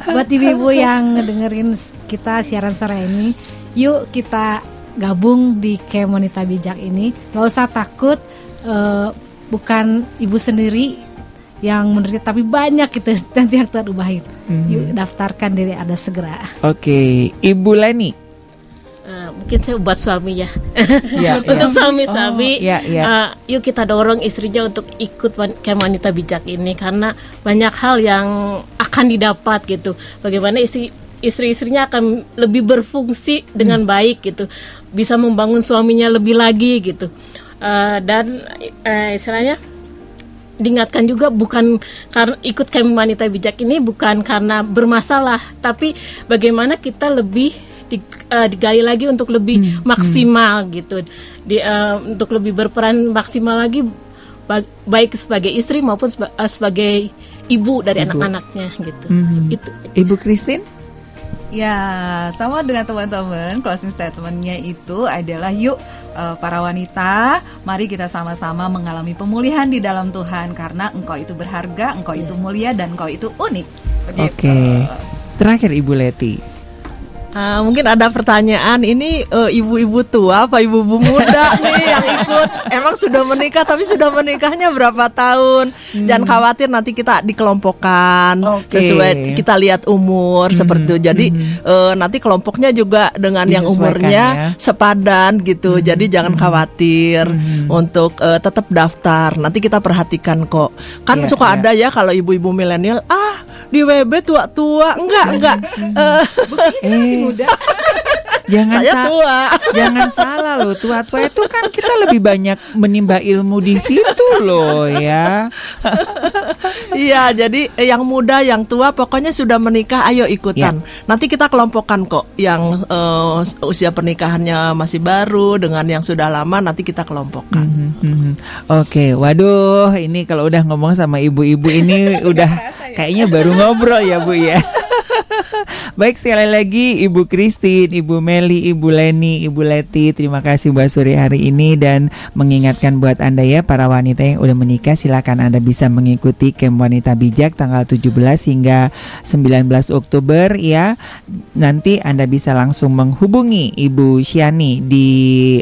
Buat 0.05 0.29
ibu-ibu 0.29 0.69
yang 0.71 1.17
ngedengerin 1.17 1.71
s- 1.73 1.93
kita 2.07 2.41
siaran 2.41 2.73
sore 2.73 2.97
ini, 3.01 3.35
yuk 3.75 4.09
kita 4.09 4.63
gabung 4.95 5.59
di 5.59 5.77
Camp 5.83 6.15
Wanita 6.15 6.43
Bijak 6.43 6.77
ini. 6.77 7.13
Gak 7.31 7.45
usah 7.45 7.67
takut, 7.67 8.19
eh, 8.63 9.09
bukan 9.49 9.87
ibu 10.17 10.37
sendiri 10.37 10.97
yang 11.59 11.91
menderita, 11.91 12.31
tapi 12.31 12.41
banyak 12.41 12.89
gitu 12.89 13.19
nanti 13.33 13.55
yang 13.57 13.69
Tuhan 13.69 13.89
ubahin. 13.89 14.25
Yuk 14.49 14.95
daftarkan 14.95 15.53
diri 15.53 15.75
Anda 15.75 15.93
segera. 15.93 16.41
Oke, 16.63 17.29
Ibu 17.35 17.73
Leni. 17.75 18.28
Mungkin 19.49 19.65
saya 19.65 19.81
buat 19.81 19.97
suami 19.97 20.45
ya. 20.45 20.49
Ya, 21.25 21.41
untuk 21.41 21.57
ya. 21.57 21.73
suami-suami, 21.73 22.61
Oh, 22.61 22.69
ya, 22.69 22.79
ya. 22.85 23.03
eh, 23.03 23.57
yuk 23.57 23.65
kita 23.65 23.89
dorong 23.89 24.21
istrinya 24.21 24.69
untuk 24.69 24.85
ikut 25.01 25.33
camp 25.65 25.81
wanita 25.81 26.13
bijak 26.13 26.45
ini 26.45 26.77
karena 26.77 27.17
banyak 27.41 27.73
hal 27.73 27.97
yang 27.97 28.27
akan 28.77 29.05
didapat 29.09 29.65
gitu. 29.65 29.97
Bagaimana 30.21 30.61
istri 30.61 30.93
istri-istrinya 31.25 31.89
akan 31.89 32.29
lebih 32.37 32.61
berfungsi 32.61 33.49
dengan 33.57 33.83
Hmm. 33.83 33.91
baik 33.91 34.21
gitu, 34.21 34.53
bisa 34.93 35.17
membangun 35.17 35.65
suaminya 35.65 36.13
lebih 36.13 36.37
lagi 36.37 36.85
gitu. 36.85 37.09
Eh, 37.57 37.99
dan 38.05 38.45
eh, 38.85 39.17
istilahnya 39.17 39.57
diingatkan 40.61 41.09
juga 41.09 41.33
bukan 41.33 41.81
karena 42.13 42.37
ikut 42.45 42.69
camp 42.69 42.93
wanita 42.93 43.25
bijak 43.33 43.65
ini 43.65 43.81
bukan 43.81 44.21
karena 44.21 44.61
bermasalah 44.61 45.41
tapi 45.65 45.95
bagaimana 46.27 46.75
kita 46.77 47.09
lebih 47.09 47.55
di, 47.89 47.97
eh, 48.29 48.47
digali 48.47 48.85
lagi 48.85 49.09
untuk 49.09 49.33
lebih 49.33 49.83
maksimal 49.83 50.69
gitu 50.69 51.03
di, 51.43 51.57
eh, 51.57 51.97
untuk 51.97 52.31
lebih 52.31 52.53
berperan 52.53 53.09
maksimal 53.09 53.57
lagi 53.57 53.83
ba- 54.45 54.65
baik 54.85 55.17
sebagai 55.17 55.49
istri 55.49 55.81
maupun 55.81 56.09
seba- 56.09 56.33
eh, 56.33 56.49
sebagai 56.49 56.95
ibu 57.49 57.81
dari 57.81 58.05
anak-anaknya 58.05 58.69
gitu 58.77 59.07
Mhm. 59.09 59.41
itu 59.49 59.69
Ibu 59.97 60.15
Christine? 60.21 60.65
Ya, 61.49 61.73
sama 62.37 62.61
dengan 62.61 62.85
teman-teman, 62.85 63.65
closing 63.65 63.89
statementnya 63.89 64.61
itu 64.61 65.09
adalah 65.09 65.49
yuk 65.49 65.81
para 66.45 66.61
wanita, 66.61 67.41
mari 67.65 67.89
kita 67.89 68.05
sama-sama 68.05 68.69
mengalami 68.69 69.17
pemulihan 69.17 69.65
di 69.65 69.81
dalam 69.81 70.13
Tuhan 70.13 70.53
karena 70.53 70.93
engkau 70.93 71.17
itu 71.17 71.33
berharga, 71.33 71.97
engkau 71.97 72.13
itu 72.13 72.37
mulia 72.37 72.77
dan 72.77 72.93
engkau 72.93 73.09
itu 73.09 73.33
unik. 73.41 73.67
Oke. 74.21 74.85
Terakhir 75.41 75.73
Ibu 75.73 75.93
Leti. 75.97 76.58
Ah, 77.29 77.61
mungkin 77.61 77.85
ada 77.85 78.09
pertanyaan 78.09 78.81
ini 78.81 79.21
eh, 79.23 79.51
ibu-ibu 79.53 80.01
tua 80.01 80.49
apa 80.49 80.65
ibu-ibu 80.65 80.97
muda 80.97 81.55
nih 81.63 81.85
yang 81.85 82.07
ikut? 82.25 82.49
Emang 82.73 82.95
sudah 82.97 83.21
menikah 83.21 83.69
tapi 83.69 83.85
sudah 83.85 84.09
menikahnya 84.09 84.73
berapa 84.73 85.13
tahun? 85.13 85.71
Jangan 86.09 86.25
khawatir 86.25 86.73
nanti 86.73 86.97
kita 86.97 87.21
dikelompokkan 87.21 88.41
Oke. 88.41 88.81
sesuai 88.81 89.37
kita 89.37 89.55
lihat 89.61 89.85
umur 89.85 90.57
seperti 90.57 90.89
itu. 90.89 90.97
Jadi 91.05 91.27
eh, 91.63 91.93
nanti 91.95 92.17
kelompoknya 92.17 92.73
juga 92.73 93.13
dengan 93.13 93.45
yang 93.45 93.69
umurnya 93.69 94.27
ya. 94.33 94.49
sepadan 94.57 95.45
gitu. 95.45 95.85
Jadi 95.85 96.09
jangan 96.09 96.33
khawatir 96.33 97.29
untuk 97.69 98.17
eh, 98.25 98.41
tetap 98.41 98.73
daftar. 98.73 99.37
Nanti 99.37 99.61
kita 99.61 99.85
perhatikan 99.85 100.49
kok. 100.49 100.73
Kan 101.05 101.19
Iya, 101.19 101.35
suka 101.35 101.47
iya. 101.51 101.55
ada 101.61 101.71
ya 101.77 101.89
kalau 101.91 102.15
ibu-ibu 102.15 102.55
milenial 102.55 103.05
ah 103.05 103.37
di 103.69 103.85
WB 103.85 104.13
tua-tua. 104.25 104.97
Enggak 104.97 105.27
enggak. 105.37 105.59
Eh, 105.93 107.28
Eh, 107.31 107.49
jangan 108.53 108.81
saya 108.81 108.93
sa- 108.95 109.07
tua 109.07 109.39
Jangan 109.69 110.09
salah 110.09 110.55
loh, 110.57 110.73
tua-tua 110.73 111.21
itu 111.23 111.43
kan 111.45 111.69
kita 111.69 111.93
lebih 112.01 112.17
banyak 112.19 112.57
menimba 112.73 113.21
ilmu 113.21 113.61
di 113.61 113.77
situ 113.77 114.29
loh 114.41 114.89
ya. 114.89 115.53
Iya, 116.91 117.31
jadi 117.31 117.69
eh, 117.71 117.87
yang 117.87 118.03
muda, 118.03 118.41
yang 118.41 118.65
tua, 118.65 118.91
pokoknya 118.91 119.31
sudah 119.31 119.61
menikah, 119.61 120.09
ayo 120.09 120.25
ikutan. 120.25 120.81
Nanti 121.05 121.29
kita 121.29 121.47
kelompokkan 121.47 122.09
kok, 122.09 122.33
yang 122.35 122.83
eh, 122.83 123.37
usia 123.63 123.93
pernikahannya 123.93 124.73
masih 124.73 124.99
baru 124.99 125.61
dengan 125.61 125.85
yang 125.85 126.03
sudah 126.03 126.27
lama, 126.27 126.59
nanti 126.59 126.81
kita 126.81 127.05
kelompokkan. 127.05 127.63
Mhm, 127.63 127.89
mhm. 128.01 128.33
Oke, 128.73 129.13
waduh, 129.13 129.93
ini 129.93 130.25
kalau 130.25 130.49
udah 130.49 130.65
ngomong 130.65 130.97
sama 130.97 131.21
ibu-ibu 131.21 131.69
ini 131.69 132.17
udah 132.31 132.51
kayaknya 132.97 133.29
baru 133.29 133.53
ngobrol 133.53 134.01
ya 134.01 134.19
Bu 134.19 134.33
ya. 134.33 134.59
Baik 136.01 136.17
sekali 136.21 136.47
lagi 136.47 136.87
Ibu 137.05 137.27
Christine, 137.27 137.91
Ibu 137.91 138.21
Meli, 138.21 138.71
Ibu 138.71 138.89
Leni, 138.93 139.43
Ibu 139.47 139.63
Leti 139.65 140.13
Terima 140.13 140.41
kasih 140.45 140.71
buat 140.75 140.93
sore 140.93 141.17
hari 141.17 141.49
ini 141.49 141.75
Dan 141.79 142.13
mengingatkan 142.37 143.01
buat 143.01 143.19
Anda 143.19 143.43
ya 143.45 143.65
Para 143.65 143.89
wanita 143.89 144.23
yang 144.25 144.41
udah 144.43 144.57
menikah 144.57 144.95
Silakan 144.95 145.41
Anda 145.43 145.59
bisa 145.59 145.89
mengikuti 145.91 146.53
Camp 146.53 146.81
Wanita 146.81 147.15
Bijak 147.17 147.57
Tanggal 147.57 147.85
17 147.89 148.15
hingga 148.49 148.91
19 149.25 149.69
Oktober 149.93 150.55
ya. 150.59 150.97
Nanti 151.57 152.01
Anda 152.03 152.29
bisa 152.29 152.55
langsung 152.55 152.95
menghubungi 152.95 153.73
Ibu 153.77 154.21
Syani 154.23 154.81
Di 154.85 155.09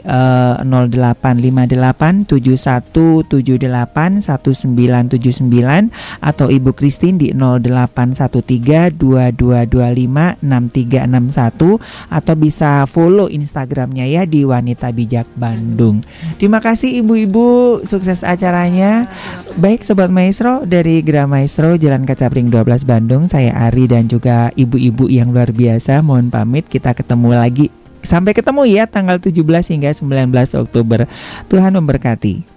eh, 0.02 0.54
0858 0.62 2.28
7178 2.28 4.20
1979 4.22 5.90
Atau 6.20 6.46
Ibu 6.50 6.70
Christine 6.74 7.16
di 7.18 7.28
0813 7.32 8.96
2225 8.98 9.75
6361 9.76 11.80
atau 12.08 12.34
bisa 12.36 12.88
follow 12.88 13.28
Instagramnya 13.28 14.08
ya 14.08 14.24
di 14.24 14.42
Wanita 14.42 14.90
Bijak 14.92 15.28
Bandung. 15.36 16.00
Terima 16.40 16.60
kasih 16.60 17.04
ibu-ibu, 17.04 17.80
sukses 17.84 18.24
acaranya. 18.24 19.08
Baik 19.56 19.84
Sobat 19.84 20.12
Maestro 20.12 20.64
dari 20.64 21.00
Gra 21.00 21.24
Maestro 21.24 21.76
Jalan 21.76 22.04
Kacapring 22.04 22.48
12 22.48 22.88
Bandung, 22.88 23.28
saya 23.28 23.52
Ari 23.68 23.88
dan 23.88 24.08
juga 24.08 24.52
ibu-ibu 24.56 25.08
yang 25.08 25.32
luar 25.32 25.52
biasa. 25.52 26.00
Mohon 26.00 26.32
pamit 26.32 26.64
kita 26.68 26.96
ketemu 26.96 27.36
lagi. 27.36 27.68
Sampai 28.06 28.38
ketemu 28.38 28.62
ya 28.70 28.86
tanggal 28.86 29.18
17 29.18 29.34
hingga 29.72 29.90
19 29.90 30.62
Oktober. 30.62 31.10
Tuhan 31.50 31.74
memberkati. 31.74 32.55